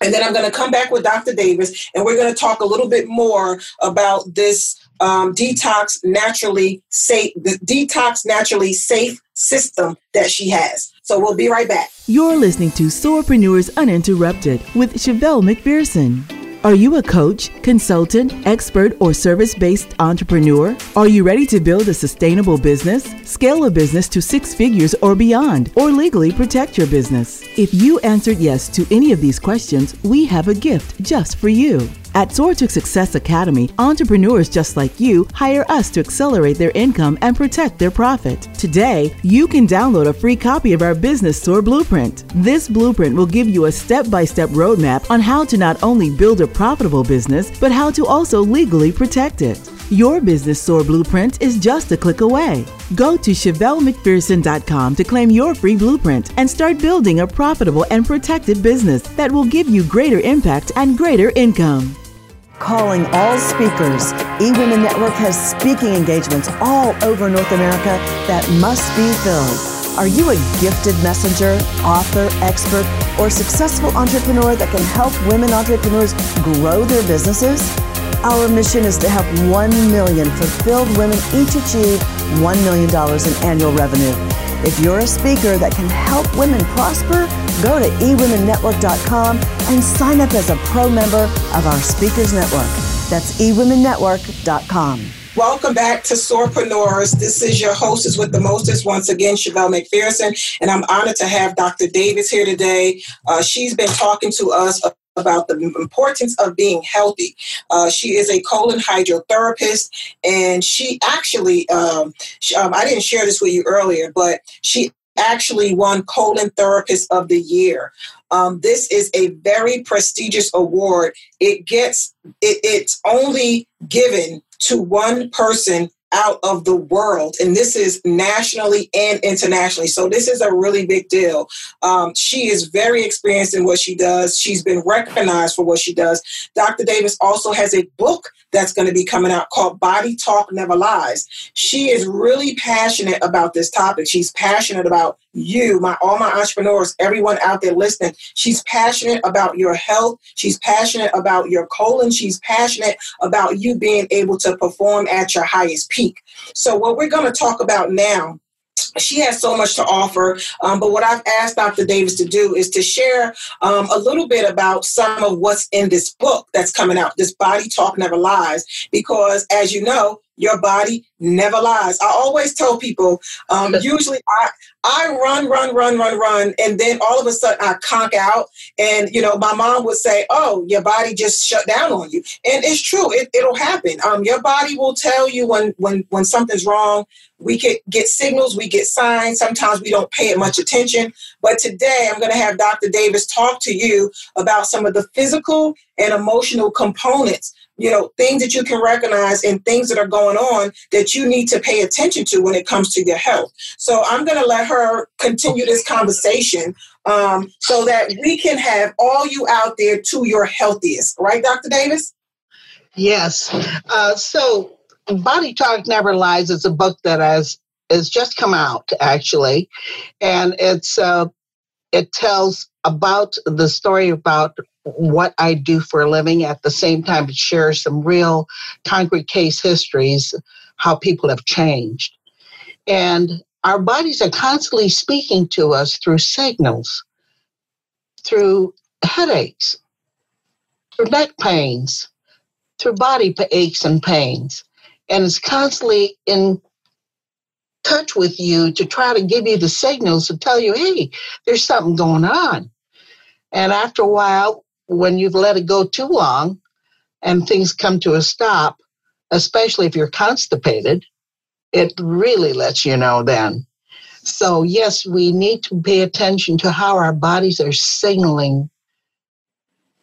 And 0.02 0.14
then 0.14 0.22
I'm 0.22 0.32
going 0.32 0.50
to 0.50 0.56
come 0.56 0.70
back 0.70 0.90
with 0.90 1.02
Dr. 1.02 1.34
Davis, 1.34 1.90
and 1.94 2.04
we're 2.04 2.16
going 2.16 2.32
to 2.32 2.38
talk 2.38 2.60
a 2.60 2.64
little 2.64 2.88
bit 2.88 3.06
more 3.06 3.60
about 3.82 4.34
this 4.34 4.80
um, 5.00 5.34
detox 5.34 5.98
naturally 6.04 6.82
safe, 6.88 7.32
the 7.34 7.58
detox 7.64 8.24
naturally 8.24 8.72
safe 8.72 9.20
system 9.34 9.96
that 10.14 10.30
she 10.30 10.48
has. 10.50 10.92
So 11.02 11.18
we'll 11.18 11.36
be 11.36 11.48
right 11.48 11.68
back. 11.68 11.90
You're 12.06 12.36
listening 12.36 12.70
to 12.72 12.84
Soarpreneurs 12.84 13.76
Uninterrupted 13.76 14.62
with 14.74 14.94
Chevelle 14.94 15.42
McPherson. 15.42 16.49
Are 16.62 16.74
you 16.74 16.96
a 16.96 17.02
coach, 17.02 17.50
consultant, 17.62 18.34
expert, 18.46 18.94
or 19.00 19.14
service 19.14 19.54
based 19.54 19.94
entrepreneur? 19.98 20.76
Are 20.94 21.08
you 21.08 21.24
ready 21.24 21.46
to 21.46 21.58
build 21.58 21.88
a 21.88 21.94
sustainable 21.94 22.58
business, 22.58 23.04
scale 23.24 23.64
a 23.64 23.70
business 23.70 24.10
to 24.10 24.20
six 24.20 24.52
figures 24.52 24.94
or 25.00 25.14
beyond, 25.14 25.72
or 25.74 25.90
legally 25.90 26.30
protect 26.30 26.76
your 26.76 26.86
business? 26.88 27.42
If 27.56 27.72
you 27.72 27.98
answered 28.00 28.36
yes 28.36 28.68
to 28.76 28.86
any 28.90 29.10
of 29.10 29.22
these 29.22 29.38
questions, 29.38 29.96
we 30.02 30.26
have 30.26 30.48
a 30.48 30.54
gift 30.54 31.02
just 31.02 31.36
for 31.36 31.48
you. 31.48 31.88
At 32.12 32.32
Soar 32.32 32.54
to 32.56 32.68
Success 32.68 33.14
Academy, 33.14 33.70
entrepreneurs 33.78 34.48
just 34.48 34.76
like 34.76 34.98
you 34.98 35.28
hire 35.32 35.64
us 35.68 35.90
to 35.90 36.00
accelerate 36.00 36.58
their 36.58 36.72
income 36.74 37.16
and 37.22 37.36
protect 37.36 37.78
their 37.78 37.92
profit. 37.92 38.48
Today, 38.54 39.14
you 39.22 39.46
can 39.46 39.64
download 39.64 40.08
a 40.08 40.12
free 40.12 40.34
copy 40.34 40.72
of 40.72 40.82
our 40.82 40.94
Business 40.94 41.40
Soar 41.40 41.62
Blueprint. 41.62 42.24
This 42.34 42.68
blueprint 42.68 43.14
will 43.14 43.26
give 43.26 43.48
you 43.48 43.66
a 43.66 43.72
step 43.72 44.10
by 44.10 44.24
step 44.24 44.48
roadmap 44.50 45.08
on 45.08 45.20
how 45.20 45.44
to 45.44 45.56
not 45.56 45.80
only 45.84 46.10
build 46.10 46.40
a 46.40 46.48
profitable 46.48 47.04
business, 47.04 47.56
but 47.60 47.70
how 47.70 47.92
to 47.92 48.04
also 48.06 48.40
legally 48.40 48.90
protect 48.90 49.40
it. 49.40 49.70
Your 49.92 50.20
Business 50.20 50.62
Soar 50.62 50.84
Blueprint 50.84 51.42
is 51.42 51.58
just 51.58 51.90
a 51.90 51.96
click 51.96 52.20
away. 52.20 52.64
Go 52.94 53.16
to 53.16 53.32
ChevelleMcPherson.com 53.32 54.94
to 54.94 55.02
claim 55.02 55.30
your 55.30 55.52
free 55.52 55.76
blueprint 55.76 56.30
and 56.36 56.48
start 56.48 56.78
building 56.78 57.18
a 57.20 57.26
profitable 57.26 57.84
and 57.90 58.06
protected 58.06 58.62
business 58.62 59.02
that 59.16 59.32
will 59.32 59.44
give 59.44 59.68
you 59.68 59.82
greater 59.82 60.20
impact 60.20 60.70
and 60.76 60.96
greater 60.96 61.32
income. 61.34 61.96
Calling 62.60 63.04
all 63.06 63.36
speakers, 63.36 64.12
eWomen 64.38 64.84
Network 64.84 65.14
has 65.14 65.50
speaking 65.58 65.92
engagements 65.94 66.48
all 66.60 66.94
over 67.02 67.28
North 67.28 67.50
America 67.50 67.98
that 68.28 68.48
must 68.60 68.94
be 68.94 69.12
filled. 69.24 69.98
Are 69.98 70.06
you 70.06 70.30
a 70.30 70.36
gifted 70.60 70.94
messenger, 71.02 71.58
author, 71.82 72.28
expert, 72.44 72.86
or 73.18 73.28
successful 73.28 73.90
entrepreneur 73.96 74.54
that 74.54 74.68
can 74.70 74.84
help 74.94 75.12
women 75.26 75.52
entrepreneurs 75.52 76.12
grow 76.44 76.84
their 76.84 77.02
businesses? 77.08 77.60
Our 78.22 78.50
mission 78.50 78.84
is 78.84 78.98
to 78.98 79.08
help 79.08 79.24
1 79.50 79.70
million 79.90 80.28
fulfilled 80.32 80.94
women 80.98 81.16
each 81.32 81.54
achieve 81.54 81.98
$1 82.36 82.64
million 82.64 82.90
in 82.90 83.44
annual 83.48 83.72
revenue. 83.72 84.12
If 84.62 84.78
you're 84.78 84.98
a 84.98 85.06
speaker 85.06 85.56
that 85.56 85.72
can 85.72 85.88
help 85.88 86.26
women 86.36 86.62
prosper, 86.76 87.26
go 87.62 87.78
to 87.78 87.88
eWomenNetwork.com 88.04 89.38
and 89.38 89.82
sign 89.82 90.20
up 90.20 90.34
as 90.34 90.50
a 90.50 90.56
pro 90.66 90.90
member 90.90 91.24
of 91.54 91.66
our 91.66 91.78
Speakers 91.78 92.34
Network. 92.34 92.68
That's 93.08 93.40
eWomenNetwork.com. 93.40 95.06
Welcome 95.34 95.72
back 95.72 96.04
to 96.04 96.14
Soarpreneurs. 96.14 97.18
This 97.18 97.40
is 97.40 97.58
your 97.58 97.72
hostess 97.72 98.18
with 98.18 98.32
the 98.32 98.40
mostest, 98.40 98.84
once 98.84 99.08
again, 99.08 99.36
Chevelle 99.36 99.70
McPherson, 99.70 100.58
and 100.60 100.70
I'm 100.70 100.84
honored 100.90 101.16
to 101.16 101.26
have 101.26 101.56
Dr. 101.56 101.86
Davis 101.86 102.28
here 102.28 102.44
today. 102.44 103.02
Uh, 103.26 103.40
she's 103.40 103.74
been 103.74 103.88
talking 103.88 104.30
to 104.32 104.50
us 104.50 104.82
about 105.20 105.48
the 105.48 105.58
importance 105.80 106.38
of 106.38 106.56
being 106.56 106.82
healthy. 106.82 107.36
Uh, 107.70 107.90
she 107.90 108.16
is 108.16 108.30
a 108.30 108.42
colon 108.42 108.78
hydrotherapist, 108.78 109.90
and 110.24 110.64
she 110.64 110.98
actually, 111.04 111.68
um, 111.68 112.12
she, 112.40 112.54
um, 112.54 112.72
I 112.74 112.84
didn't 112.84 113.02
share 113.02 113.24
this 113.24 113.40
with 113.40 113.52
you 113.52 113.64
earlier, 113.66 114.12
but 114.14 114.40
she 114.62 114.92
actually 115.18 115.74
won 115.74 116.02
Colon 116.04 116.50
Therapist 116.50 117.10
of 117.12 117.28
the 117.28 117.40
Year. 117.40 117.92
Um, 118.30 118.60
this 118.60 118.90
is 118.90 119.10
a 119.14 119.30
very 119.30 119.82
prestigious 119.82 120.50
award. 120.54 121.14
It 121.40 121.66
gets 121.66 122.14
it, 122.40 122.60
it's 122.62 123.00
only 123.04 123.68
given 123.88 124.42
to 124.60 124.80
one 124.80 125.30
person 125.30 125.90
out 126.12 126.38
of 126.42 126.64
the 126.64 126.76
world. 126.76 127.36
And 127.40 127.54
this 127.54 127.76
is 127.76 128.00
nationally 128.04 128.90
and 128.94 129.20
internationally. 129.20 129.88
So 129.88 130.08
this 130.08 130.28
is 130.28 130.40
a 130.40 130.52
really 130.52 130.86
big 130.86 131.08
deal. 131.08 131.48
Um, 131.82 132.14
she 132.14 132.48
is 132.48 132.64
very 132.64 133.04
experienced 133.04 133.54
in 133.54 133.64
what 133.64 133.78
she 133.78 133.94
does. 133.94 134.38
She's 134.38 134.62
been 134.62 134.82
recognized 134.84 135.56
for 135.56 135.64
what 135.64 135.78
she 135.78 135.94
does. 135.94 136.22
Dr. 136.54 136.84
Davis 136.84 137.16
also 137.20 137.52
has 137.52 137.74
a 137.74 137.86
book 137.96 138.30
that's 138.52 138.72
going 138.72 138.88
to 138.88 138.94
be 138.94 139.04
coming 139.04 139.32
out 139.32 139.50
called 139.50 139.80
Body 139.80 140.16
Talk 140.16 140.52
Never 140.52 140.76
Lies. 140.76 141.26
She 141.54 141.90
is 141.90 142.06
really 142.06 142.54
passionate 142.56 143.18
about 143.22 143.54
this 143.54 143.70
topic. 143.70 144.08
She's 144.08 144.32
passionate 144.32 144.86
about 144.86 145.18
you, 145.32 145.78
my 145.80 145.96
all 146.00 146.18
my 146.18 146.30
entrepreneurs, 146.32 146.94
everyone 146.98 147.38
out 147.42 147.60
there 147.60 147.72
listening. 147.72 148.14
She's 148.34 148.62
passionate 148.64 149.20
about 149.24 149.58
your 149.58 149.74
health. 149.74 150.18
She's 150.34 150.58
passionate 150.58 151.10
about 151.14 151.50
your 151.50 151.66
colon. 151.68 152.10
She's 152.10 152.38
passionate 152.40 152.96
about 153.20 153.58
you 153.58 153.76
being 153.76 154.06
able 154.10 154.38
to 154.38 154.56
perform 154.56 155.06
at 155.08 155.34
your 155.34 155.44
highest 155.44 155.90
peak. 155.90 156.22
So 156.54 156.76
what 156.76 156.96
we're 156.96 157.08
going 157.08 157.30
to 157.30 157.38
talk 157.38 157.60
about 157.60 157.92
now 157.92 158.40
she 158.98 159.20
has 159.20 159.40
so 159.40 159.56
much 159.56 159.76
to 159.76 159.84
offer. 159.84 160.38
Um, 160.62 160.80
but 160.80 160.92
what 160.92 161.04
I've 161.04 161.22
asked 161.40 161.56
Dr. 161.56 161.84
Davis 161.84 162.16
to 162.16 162.24
do 162.24 162.54
is 162.54 162.70
to 162.70 162.82
share 162.82 163.34
um, 163.62 163.88
a 163.90 163.98
little 163.98 164.28
bit 164.28 164.48
about 164.48 164.84
some 164.84 165.22
of 165.24 165.38
what's 165.38 165.68
in 165.72 165.88
this 165.88 166.10
book 166.14 166.48
that's 166.52 166.72
coming 166.72 166.98
out, 166.98 167.16
this 167.16 167.34
Body 167.34 167.68
Talk 167.68 167.98
Never 167.98 168.16
Lies, 168.16 168.88
because 168.90 169.46
as 169.52 169.72
you 169.72 169.82
know, 169.82 170.20
your 170.36 170.60
body 170.60 171.04
never 171.18 171.60
lies. 171.60 171.98
I 172.00 172.06
always 172.06 172.54
tell 172.54 172.78
people, 172.78 173.20
um, 173.50 173.74
usually 173.80 174.18
I, 174.28 174.48
I 174.84 175.08
run, 175.22 175.48
run, 175.48 175.74
run, 175.74 175.98
run, 175.98 176.18
run, 176.18 176.54
and 176.58 176.80
then 176.80 176.98
all 177.02 177.20
of 177.20 177.26
a 177.26 177.32
sudden 177.32 177.58
I 177.60 177.74
conk 177.82 178.14
out. 178.14 178.46
And, 178.78 179.10
you 179.10 179.20
know, 179.20 179.36
my 179.36 179.54
mom 179.54 179.84
would 179.84 179.98
say, 179.98 180.26
oh, 180.30 180.64
your 180.68 180.82
body 180.82 181.14
just 181.14 181.46
shut 181.46 181.66
down 181.66 181.92
on 181.92 182.10
you. 182.10 182.22
And 182.50 182.64
it's 182.64 182.80
true, 182.80 183.12
it, 183.12 183.28
it'll 183.34 183.54
happen. 183.56 183.98
Um, 184.04 184.24
your 184.24 184.40
body 184.40 184.76
will 184.76 184.94
tell 184.94 185.28
you 185.28 185.46
when, 185.46 185.74
when, 185.76 186.04
when 186.08 186.24
something's 186.24 186.64
wrong. 186.64 187.04
We 187.38 187.58
can 187.58 187.76
get 187.88 188.06
signals, 188.06 188.56
we 188.56 188.68
get 188.68 188.86
signs. 188.86 189.38
Sometimes 189.38 189.80
we 189.80 189.90
don't 189.90 190.10
pay 190.10 190.28
it 190.28 190.38
much 190.38 190.58
attention. 190.58 191.12
But 191.40 191.58
today 191.58 192.10
I'm 192.12 192.20
going 192.20 192.32
to 192.32 192.36
have 192.36 192.58
Dr. 192.58 192.88
Davis 192.90 193.26
talk 193.26 193.60
to 193.62 193.74
you 193.74 194.10
about 194.36 194.66
some 194.66 194.84
of 194.84 194.92
the 194.92 195.04
physical 195.14 195.74
and 195.98 196.12
emotional 196.12 196.70
components 196.70 197.54
you 197.80 197.90
know, 197.90 198.12
things 198.18 198.42
that 198.42 198.54
you 198.54 198.62
can 198.62 198.82
recognize 198.82 199.42
and 199.42 199.64
things 199.64 199.88
that 199.88 199.98
are 199.98 200.06
going 200.06 200.36
on 200.36 200.70
that 200.92 201.14
you 201.14 201.26
need 201.26 201.46
to 201.46 201.58
pay 201.58 201.80
attention 201.80 202.26
to 202.26 202.40
when 202.40 202.54
it 202.54 202.66
comes 202.66 202.92
to 202.92 203.02
your 203.04 203.16
health. 203.16 203.50
So 203.78 204.02
I'm 204.04 204.26
going 204.26 204.38
to 204.38 204.46
let 204.46 204.66
her 204.66 205.08
continue 205.18 205.64
this 205.64 205.82
conversation 205.82 206.74
um, 207.06 207.50
so 207.60 207.86
that 207.86 208.12
we 208.22 208.36
can 208.36 208.58
have 208.58 208.92
all 208.98 209.26
you 209.26 209.46
out 209.48 209.76
there 209.78 209.98
to 210.10 210.28
your 210.28 210.44
healthiest. 210.44 211.16
Right, 211.18 211.42
Dr. 211.42 211.70
Davis? 211.70 212.12
Yes. 212.96 213.48
Uh, 213.88 214.14
so 214.14 214.76
Body 215.06 215.54
Talk 215.54 215.86
Never 215.86 216.14
Lies 216.14 216.50
is 216.50 216.66
a 216.66 216.70
book 216.70 216.98
that 217.02 217.20
has 217.20 217.58
has 217.88 218.08
just 218.08 218.36
come 218.36 218.54
out 218.54 218.90
actually, 219.00 219.68
and 220.20 220.54
it's 220.58 220.98
uh, 220.98 221.26
it 221.92 222.12
tells 222.12 222.68
about 222.84 223.34
the 223.46 223.68
story 223.68 224.10
about 224.10 224.56
what 224.84 225.34
I 225.38 225.54
do 225.54 225.80
for 225.80 226.02
a 226.02 226.10
living. 226.10 226.44
At 226.44 226.62
the 226.62 226.70
same 226.70 227.02
time, 227.02 227.28
it 227.28 227.34
shares 227.34 227.82
some 227.82 228.02
real 228.02 228.48
concrete 228.84 229.28
case 229.28 229.60
histories, 229.60 230.34
how 230.76 230.96
people 230.96 231.28
have 231.28 231.44
changed. 231.44 232.16
And 232.86 233.42
our 233.64 233.78
bodies 233.78 234.22
are 234.22 234.30
constantly 234.30 234.88
speaking 234.88 235.46
to 235.48 235.72
us 235.72 235.98
through 235.98 236.18
signals, 236.18 237.04
through 238.24 238.74
headaches, 239.04 239.76
through 240.96 241.06
neck 241.06 241.30
pains, 241.40 242.08
through 242.78 242.94
body 242.94 243.34
aches 243.50 243.84
and 243.84 244.02
pains. 244.02 244.64
And 245.08 245.24
it's 245.24 245.38
constantly 245.38 246.16
in 246.26 246.60
touch 247.84 248.14
with 248.16 248.38
you 248.38 248.72
to 248.72 248.84
try 248.84 249.14
to 249.14 249.22
give 249.22 249.46
you 249.46 249.56
the 249.56 249.68
signals 249.68 250.26
to 250.26 250.38
tell 250.38 250.60
you, 250.60 250.72
hey, 250.72 251.10
there's 251.44 251.64
something 251.64 251.96
going 251.96 252.24
on. 252.24 252.70
And 253.52 253.72
after 253.72 254.02
a 254.02 254.08
while, 254.08 254.64
when 254.90 255.18
you've 255.18 255.34
let 255.34 255.56
it 255.56 255.66
go 255.66 255.84
too 255.84 256.06
long 256.06 256.60
and 257.22 257.46
things 257.46 257.72
come 257.72 258.00
to 258.00 258.14
a 258.14 258.22
stop, 258.22 258.76
especially 259.30 259.86
if 259.86 259.94
you're 259.94 260.10
constipated, 260.10 261.04
it 261.72 261.92
really 262.00 262.52
lets 262.52 262.84
you 262.84 262.96
know 262.96 263.22
then. 263.22 263.64
So, 264.22 264.64
yes, 264.64 265.06
we 265.06 265.30
need 265.30 265.62
to 265.64 265.80
pay 265.80 266.00
attention 266.00 266.58
to 266.58 266.72
how 266.72 266.96
our 266.96 267.12
bodies 267.12 267.60
are 267.60 267.72
signaling 267.72 268.68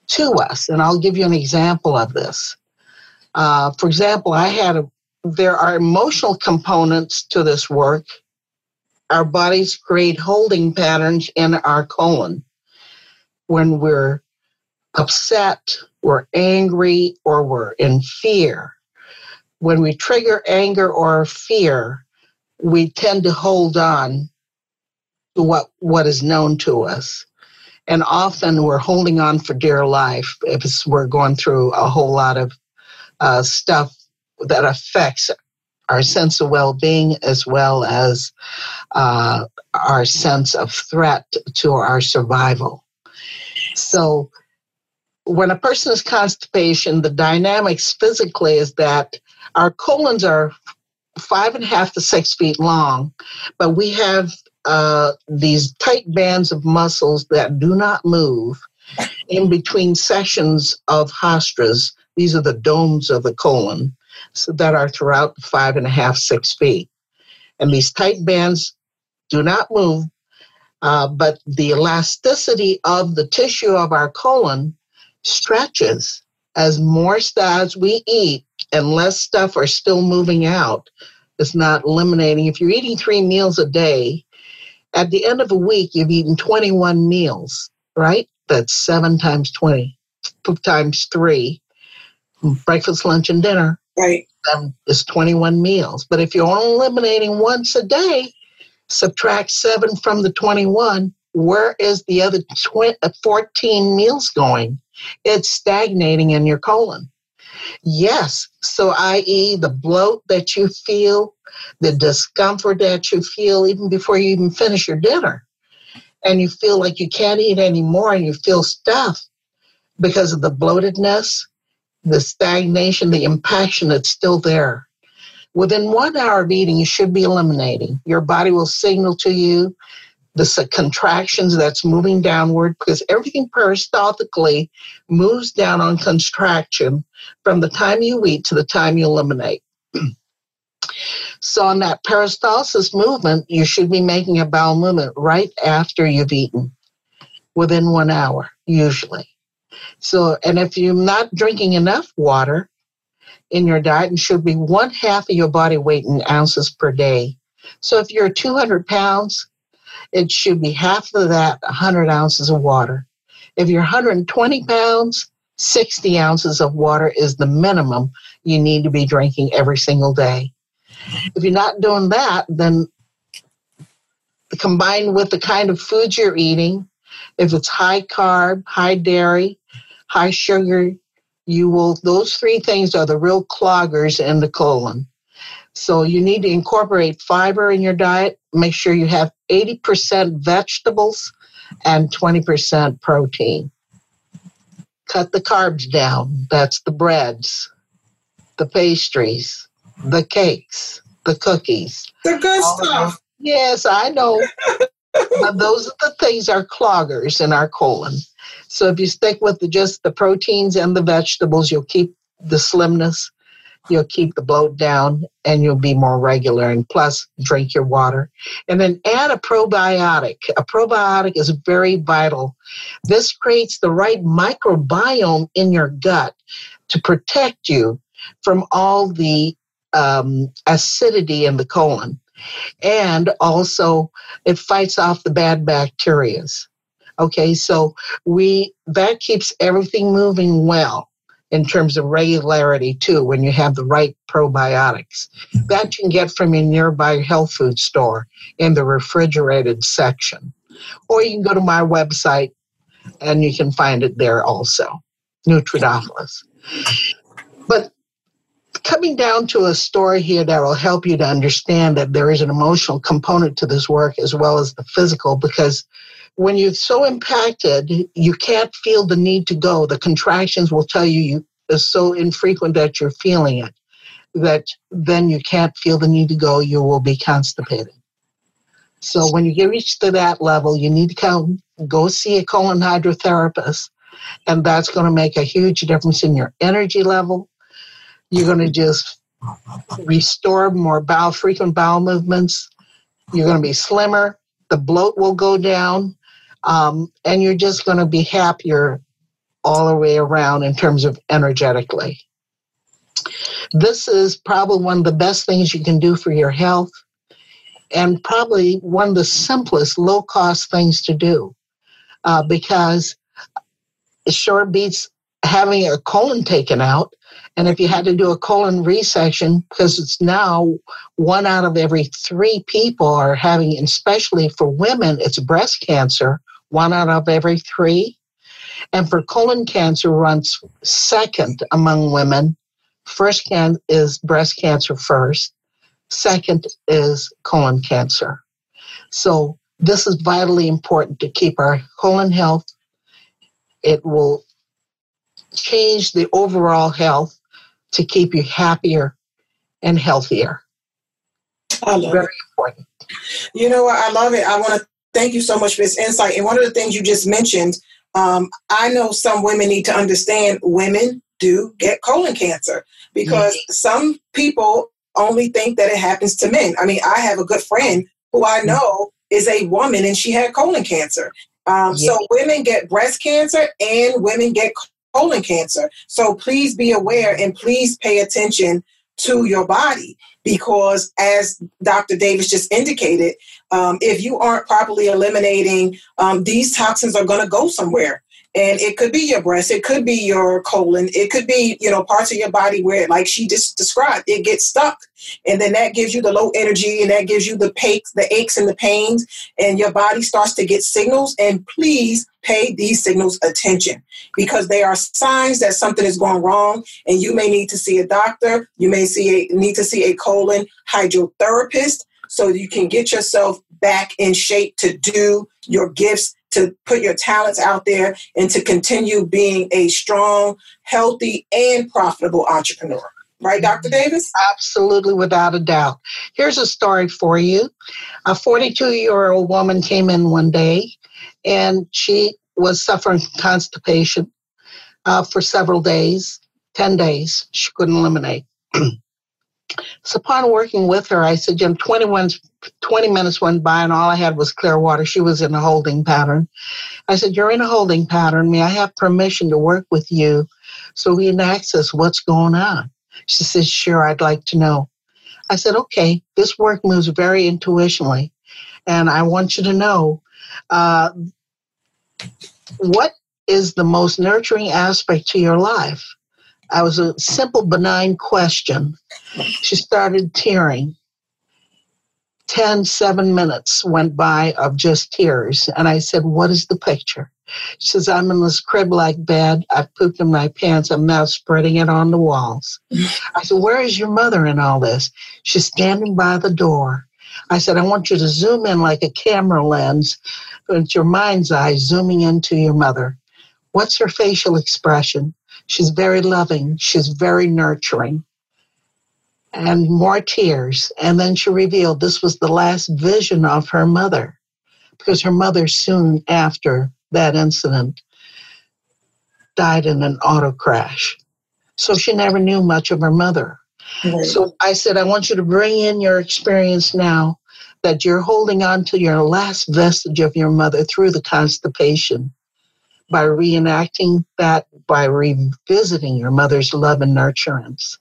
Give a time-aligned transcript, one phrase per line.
[0.07, 0.69] to us.
[0.69, 2.55] And I'll give you an example of this.
[3.35, 4.89] Uh, for example, I had a,
[5.23, 8.05] there are emotional components to this work.
[9.09, 12.43] Our bodies create holding patterns in our colon
[13.47, 14.21] when we're
[14.97, 18.73] upset, we're angry, or we're in fear.
[19.59, 22.05] When we trigger anger or fear,
[22.61, 24.29] we tend to hold on
[25.35, 27.25] to what, what is known to us.
[27.87, 32.37] And often we're holding on for dear life if we're going through a whole lot
[32.37, 32.51] of
[33.19, 33.95] uh, stuff
[34.39, 35.31] that affects
[35.89, 38.31] our sense of well being as well as
[38.91, 42.83] uh, our sense of threat to our survival.
[43.75, 44.31] So,
[45.27, 49.19] when a person is constipation, the dynamics physically is that
[49.55, 50.51] our colons are
[51.19, 53.13] five and a half to six feet long,
[53.57, 54.31] but we have
[54.65, 58.59] uh, these tight bands of muscles that do not move
[59.27, 61.91] in between sections of haustras.
[62.15, 63.95] These are the domes of the colon
[64.33, 66.89] so that are throughout five and a half, six feet.
[67.59, 68.75] And these tight bands
[69.29, 70.05] do not move,
[70.81, 74.76] uh, but the elasticity of the tissue of our colon
[75.27, 76.23] stretches
[76.55, 80.89] as more as we eat and less stuff are still moving out.
[81.39, 82.47] It's not eliminating.
[82.47, 84.23] If you're eating three meals a day,
[84.95, 88.27] at the end of a week, you've eaten 21 meals, right?
[88.47, 89.97] That's seven times 20
[90.63, 91.61] times three
[92.65, 93.79] breakfast, lunch, and dinner.
[93.97, 94.27] Right.
[94.45, 96.05] Then it's 21 meals.
[96.09, 98.31] But if you're only eliminating once a day,
[98.89, 104.79] subtract seven from the 21, where is the other 20, uh, 14 meals going?
[105.23, 107.09] It's stagnating in your colon.
[107.83, 111.35] Yes, so i.e., the bloat that you feel,
[111.79, 115.45] the discomfort that you feel even before you even finish your dinner,
[116.23, 119.27] and you feel like you can't eat anymore and you feel stuffed
[119.99, 121.47] because of the bloatedness,
[122.03, 124.87] the stagnation, the impaction that's still there.
[125.53, 127.99] Within one hour of eating, you should be eliminating.
[128.05, 129.75] Your body will signal to you
[130.37, 134.69] the contractions that's moving downward because everything peristaltically
[135.09, 137.03] moves down on contraction
[137.43, 139.63] from the time you eat to the time you eliminate.
[141.41, 146.31] so, on that peristalsis movement, you should be making a bowel movement right after you've
[146.31, 146.71] eaten,
[147.55, 149.27] within one hour, usually.
[149.99, 152.69] So, and if you're not drinking enough water
[153.49, 156.91] in your diet, it should be one half of your body weight in ounces per
[156.91, 157.37] day.
[157.79, 159.47] So, if you're 200 pounds,
[160.11, 163.05] it should be half of that 100 ounces of water.
[163.55, 168.11] If you're 120 pounds, 60 ounces of water is the minimum
[168.43, 170.51] you need to be drinking every single day.
[171.35, 172.87] If you're not doing that, then
[174.59, 176.87] combined with the kind of foods you're eating,
[177.37, 179.59] if it's high carb, high dairy,
[180.07, 180.93] high sugar,
[181.45, 185.07] you will, those three things are the real cloggers in the colon.
[185.77, 188.39] So you need to incorporate fiber in your diet.
[188.53, 191.31] Make sure you have 80% vegetables
[191.85, 193.71] and 20% protein.
[195.07, 196.47] Cut the carbs down.
[196.49, 197.71] That's the breads,
[198.57, 199.67] the pastries,
[200.03, 202.11] the cakes, the cookies.
[202.23, 203.21] The good stuff.
[203.39, 204.41] Yes, I know.
[205.53, 208.15] those are the things are cloggers in our colon.
[208.67, 212.59] So if you stick with the, just the proteins and the vegetables, you'll keep the
[212.59, 213.31] slimness
[213.89, 218.29] you'll keep the bloat down and you'll be more regular and plus drink your water.
[218.67, 220.37] And then add a probiotic.
[220.57, 222.55] A probiotic is very vital.
[223.05, 226.35] This creates the right microbiome in your gut
[226.89, 227.99] to protect you
[228.43, 229.55] from all the
[229.93, 232.19] um, acidity in the colon.
[232.83, 234.11] And also
[234.45, 236.67] it fights off the bad bacterias.
[237.19, 237.95] Okay so
[238.25, 241.06] we that keeps everything moving well
[241.51, 245.27] in terms of regularity too when you have the right probiotics.
[245.53, 245.67] Mm-hmm.
[245.67, 250.53] That you can get from your nearby health food store in the refrigerated section.
[251.09, 252.51] Or you can go to my website
[253.21, 255.01] and you can find it there also
[255.47, 256.43] nutridophilus
[257.67, 257.91] but
[258.83, 262.41] coming down to a story here that will help you to understand that there is
[262.41, 265.85] an emotional component to this work as well as the physical because
[266.37, 269.87] when you're so impacted, you can't feel the need to go.
[269.87, 273.73] The contractions will tell you you is so infrequent that you're feeling it
[274.35, 276.59] that then you can't feel the need to go.
[276.59, 277.93] You will be constipated.
[278.99, 282.45] So when you get reach to that level, you need to come go see a
[282.45, 283.89] colon hydrotherapist,
[284.45, 287.49] and that's going to make a huge difference in your energy level.
[288.29, 289.19] You're going to just
[290.05, 292.69] restore more bowel frequent bowel movements.
[293.33, 294.37] You're going to be slimmer.
[294.69, 296.17] The bloat will go down
[296.63, 299.01] um, and you're just going to be happier
[299.63, 302.19] all the way around in terms of energetically.
[303.73, 306.91] This is probably one of the best things you can do for your health
[307.93, 311.53] and probably one of the simplest low cost things to do
[312.23, 313.15] uh, because
[314.25, 315.09] it sure beats
[315.43, 317.13] having a colon taken out.
[317.57, 320.77] And if you had to do a colon resection, because it's now
[321.15, 326.39] one out of every three people are having, especially for women, it's breast cancer
[326.69, 328.17] one out of every three.
[328.93, 332.55] And for colon cancer runs second among women.
[333.05, 335.53] First can is breast cancer first.
[336.09, 338.43] Second is colon cancer.
[339.11, 342.65] So this is vitally important to keep our colon health.
[343.83, 344.43] It will
[345.55, 347.36] change the overall health
[347.93, 349.15] to keep you happier
[349.81, 350.61] and healthier.
[351.85, 352.29] Very it.
[352.51, 352.87] important.
[353.53, 353.97] You know what?
[353.97, 354.45] I love it.
[354.45, 356.35] I want to Thank you so much for this insight.
[356.35, 357.79] And one of the things you just mentioned,
[358.13, 363.71] um, I know some women need to understand women do get colon cancer because mm-hmm.
[363.71, 366.75] some people only think that it happens to men.
[366.79, 368.67] I mean, I have a good friend who I mm-hmm.
[368.67, 371.31] know is a woman and she had colon cancer.
[371.65, 372.13] Um, yeah.
[372.13, 374.71] So women get breast cancer and women get
[375.17, 375.89] colon cancer.
[376.07, 378.83] So please be aware and please pay attention
[379.17, 382.15] to your body because as Dr.
[382.15, 383.35] Davis just indicated,
[383.71, 388.23] um, if you aren't properly eliminating, um, these toxins are going to go somewhere.
[388.55, 391.91] And it could be your breast, it could be your colon, it could be, you
[391.91, 394.97] know, parts of your body where, like she just described, it gets stuck.
[395.45, 398.33] And then that gives you the low energy and that gives you the aches, the
[398.33, 399.27] aches and the pains,
[399.59, 401.35] and your body starts to get signals.
[401.37, 404.01] And please pay these signals attention
[404.35, 407.99] because they are signs that something is going wrong and you may need to see
[407.99, 408.69] a doctor.
[408.77, 413.59] You may see a, need to see a colon hydrotherapist so you can get yourself
[413.81, 418.63] back in shape to do your gifts, to put your talents out there, and to
[418.63, 423.03] continue being a strong, healthy, and profitable entrepreneur.
[423.39, 423.89] Right, Dr.
[423.89, 424.09] Mm-hmm.
[424.09, 424.31] Davis?
[424.51, 425.99] Absolutely, without a doubt.
[426.33, 427.69] Here's a story for you.
[428.25, 430.96] A 42 year old woman came in one day
[431.47, 434.31] and she was suffering constipation
[435.05, 436.39] uh, for several days,
[436.75, 437.47] 10 days.
[437.51, 438.45] She couldn't eliminate.
[440.03, 442.29] So upon working with her, I said, Jim, 21,
[442.81, 445.05] 20 minutes went by and all I had was clear water.
[445.05, 446.47] She was in a holding pattern.
[447.09, 448.49] I said, You're in a holding pattern.
[448.49, 450.47] May I have permission to work with you
[450.95, 452.89] so we can access what's going on?
[453.25, 454.89] She says, Sure, I'd like to know.
[455.49, 458.31] I said, Okay, this work moves very intuitionally.
[458.87, 460.21] And I want you to know
[460.69, 461.09] uh,
[462.77, 463.13] what
[463.47, 466.03] is the most nurturing aspect to your life?
[466.71, 468.95] I was a simple, benign question.
[469.61, 470.95] She started tearing.
[472.47, 475.69] Ten, seven minutes went by of just tears.
[475.75, 477.31] And I said, What is the picture?
[477.79, 479.65] She says, I'm in this crib like bed.
[479.71, 480.91] I've pooped in my pants.
[480.91, 482.79] I'm now spreading it on the walls.
[483.35, 485.11] I said, Where is your mother in all this?
[485.43, 487.06] She's standing by the door.
[487.49, 490.17] I said, I want you to zoom in like a camera lens
[490.67, 493.17] with your mind's eye zooming into your mother.
[493.71, 495.33] What's her facial expression?
[495.67, 496.77] She's very loving.
[496.77, 498.23] She's very nurturing.
[499.53, 500.91] And more tears.
[501.01, 504.37] And then she revealed this was the last vision of her mother
[504.97, 508.01] because her mother, soon after that incident,
[509.55, 511.17] died in an auto crash.
[511.77, 513.59] So she never knew much of her mother.
[514.03, 514.25] Right.
[514.25, 517.39] So I said, I want you to bring in your experience now
[517.83, 522.33] that you're holding on to your last vestige of your mother through the constipation
[523.09, 527.97] by reenacting that, by revisiting your mother's love and nurturance,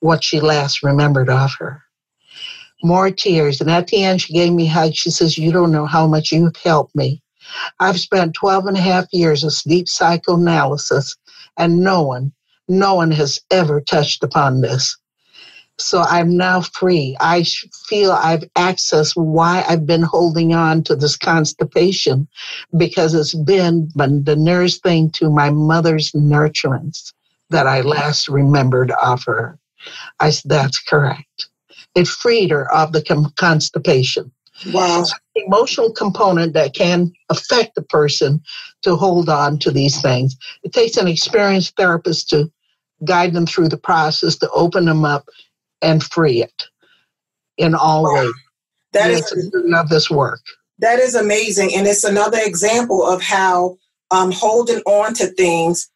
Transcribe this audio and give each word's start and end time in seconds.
what 0.00 0.24
she 0.24 0.40
last 0.40 0.82
remembered 0.82 1.30
of 1.30 1.54
her. 1.58 1.82
More 2.82 3.10
tears. 3.10 3.60
And 3.60 3.70
at 3.70 3.86
the 3.86 4.02
end, 4.02 4.20
she 4.20 4.32
gave 4.32 4.52
me 4.52 4.66
a 4.66 4.70
hug. 4.70 4.94
She 4.94 5.10
says, 5.10 5.38
You 5.38 5.52
don't 5.52 5.70
know 5.70 5.86
how 5.86 6.06
much 6.08 6.32
you've 6.32 6.56
helped 6.56 6.96
me. 6.96 7.22
I've 7.78 8.00
spent 8.00 8.34
12 8.34 8.66
and 8.66 8.76
a 8.76 8.80
half 8.80 9.06
years 9.12 9.44
of 9.44 9.54
deep 9.66 9.88
psychoanalysis, 9.88 11.16
and 11.56 11.80
no 11.80 12.02
one, 12.02 12.32
no 12.68 12.94
one 12.94 13.10
has 13.12 13.40
ever 13.50 13.80
touched 13.80 14.24
upon 14.24 14.60
this. 14.60 14.96
So 15.78 16.00
I'm 16.00 16.36
now 16.36 16.60
free. 16.60 17.16
I 17.20 17.44
feel 17.88 18.12
I've 18.12 18.44
accessed 18.54 19.16
why 19.16 19.64
I've 19.68 19.86
been 19.86 20.02
holding 20.02 20.54
on 20.54 20.82
to 20.84 20.94
this 20.94 21.16
constipation 21.16 22.28
because 22.76 23.14
it's 23.14 23.34
been 23.34 23.90
the 23.94 24.36
nearest 24.38 24.82
thing 24.82 25.10
to 25.12 25.30
my 25.30 25.50
mother's 25.50 26.12
nurturance 26.12 27.12
that 27.50 27.66
I 27.66 27.80
last 27.80 28.28
remembered 28.28 28.92
of 29.02 29.24
her. 29.24 29.58
I 30.20 30.30
said, 30.30 30.50
that's 30.50 30.78
correct. 30.78 31.48
It 31.94 32.06
freed 32.06 32.50
her 32.50 32.72
of 32.72 32.92
the 32.92 33.02
constipation. 33.36 34.30
Wow. 34.66 35.04
emotional 35.34 35.92
component 35.92 36.52
that 36.52 36.74
can 36.74 37.12
affect 37.30 37.74
the 37.74 37.82
person 37.82 38.40
to 38.82 38.94
hold 38.94 39.28
on 39.28 39.58
to 39.58 39.70
these 39.70 40.00
things. 40.00 40.36
It 40.62 40.72
takes 40.72 40.96
an 40.96 41.08
experienced 41.08 41.74
therapist 41.76 42.28
to 42.30 42.50
guide 43.04 43.32
them 43.32 43.46
through 43.46 43.68
the 43.68 43.78
process 43.78 44.36
to 44.36 44.50
open 44.50 44.84
them 44.84 45.04
up 45.04 45.28
and 45.82 46.02
free 46.02 46.42
it 46.42 46.64
in 47.58 47.74
all 47.74 48.04
wow. 48.04 48.14
ways. 48.14 48.32
That 48.92 49.10
is 49.10 49.52
of 49.74 49.88
this 49.88 50.10
work. 50.10 50.40
That 50.78 50.98
is 50.98 51.14
amazing, 51.14 51.74
and 51.74 51.86
it's 51.86 52.04
another 52.04 52.38
example 52.40 53.06
of 53.06 53.22
how 53.22 53.76
um, 54.10 54.30
holding 54.30 54.80
on 54.80 55.14
to 55.14 55.28
things, 55.28 55.90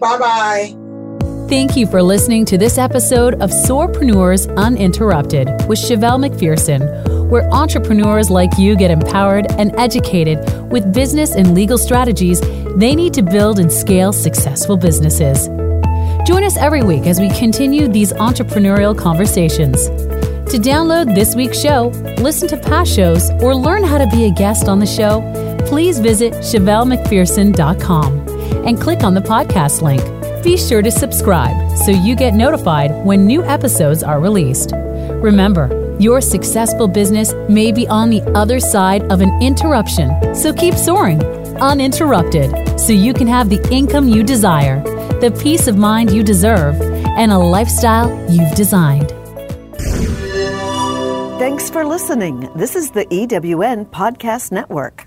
Bye 0.00 0.18
bye. 0.18 0.81
Thank 1.48 1.76
you 1.76 1.86
for 1.86 2.02
listening 2.02 2.44
to 2.46 2.56
this 2.56 2.78
episode 2.78 3.34
of 3.34 3.50
Soarpreneurs 3.50 4.54
Uninterrupted 4.56 5.48
with 5.68 5.78
Chevelle 5.78 6.18
McPherson, 6.18 7.28
where 7.28 7.48
entrepreneurs 7.50 8.30
like 8.30 8.50
you 8.58 8.74
get 8.76 8.90
empowered 8.90 9.46
and 9.52 9.74
educated 9.78 10.38
with 10.70 10.92
business 10.94 11.34
and 11.34 11.54
legal 11.54 11.76
strategies 11.76 12.40
they 12.76 12.94
need 12.94 13.12
to 13.14 13.22
build 13.22 13.58
and 13.58 13.70
scale 13.70 14.12
successful 14.12 14.76
businesses. 14.78 15.48
Join 16.26 16.42
us 16.44 16.56
every 16.56 16.82
week 16.82 17.06
as 17.06 17.20
we 17.20 17.28
continue 17.30 17.86
these 17.86 18.12
entrepreneurial 18.14 18.96
conversations. 18.96 19.86
To 20.52 20.58
download 20.58 21.14
this 21.14 21.34
week's 21.34 21.60
show, 21.60 21.88
listen 22.18 22.48
to 22.48 22.56
past 22.56 22.94
shows, 22.94 23.30
or 23.42 23.54
learn 23.54 23.84
how 23.84 23.98
to 23.98 24.06
be 24.06 24.24
a 24.24 24.30
guest 24.30 24.68
on 24.68 24.78
the 24.78 24.86
show, 24.86 25.20
please 25.66 25.98
visit 25.98 26.32
ChevelleMcPherson.com 26.34 28.28
and 28.66 28.80
click 28.80 29.02
on 29.02 29.14
the 29.14 29.20
podcast 29.20 29.82
link. 29.82 30.21
Be 30.42 30.56
sure 30.56 30.82
to 30.82 30.90
subscribe 30.90 31.78
so 31.78 31.92
you 31.92 32.16
get 32.16 32.34
notified 32.34 32.90
when 33.04 33.26
new 33.26 33.44
episodes 33.44 34.02
are 34.02 34.18
released. 34.18 34.72
Remember, 34.74 35.96
your 36.00 36.20
successful 36.20 36.88
business 36.88 37.32
may 37.48 37.70
be 37.70 37.86
on 37.86 38.10
the 38.10 38.22
other 38.34 38.58
side 38.58 39.04
of 39.12 39.20
an 39.20 39.30
interruption, 39.40 40.34
so 40.34 40.52
keep 40.52 40.74
soaring 40.74 41.22
uninterrupted 41.60 42.80
so 42.80 42.92
you 42.92 43.14
can 43.14 43.28
have 43.28 43.50
the 43.50 43.62
income 43.70 44.08
you 44.08 44.24
desire, 44.24 44.82
the 45.20 45.30
peace 45.40 45.68
of 45.68 45.76
mind 45.76 46.10
you 46.10 46.24
deserve, 46.24 46.80
and 46.80 47.30
a 47.30 47.38
lifestyle 47.38 48.10
you've 48.28 48.54
designed. 48.56 49.10
Thanks 51.38 51.70
for 51.70 51.84
listening. 51.84 52.50
This 52.56 52.74
is 52.74 52.90
the 52.90 53.06
EWN 53.06 53.90
Podcast 53.90 54.50
Network. 54.50 55.06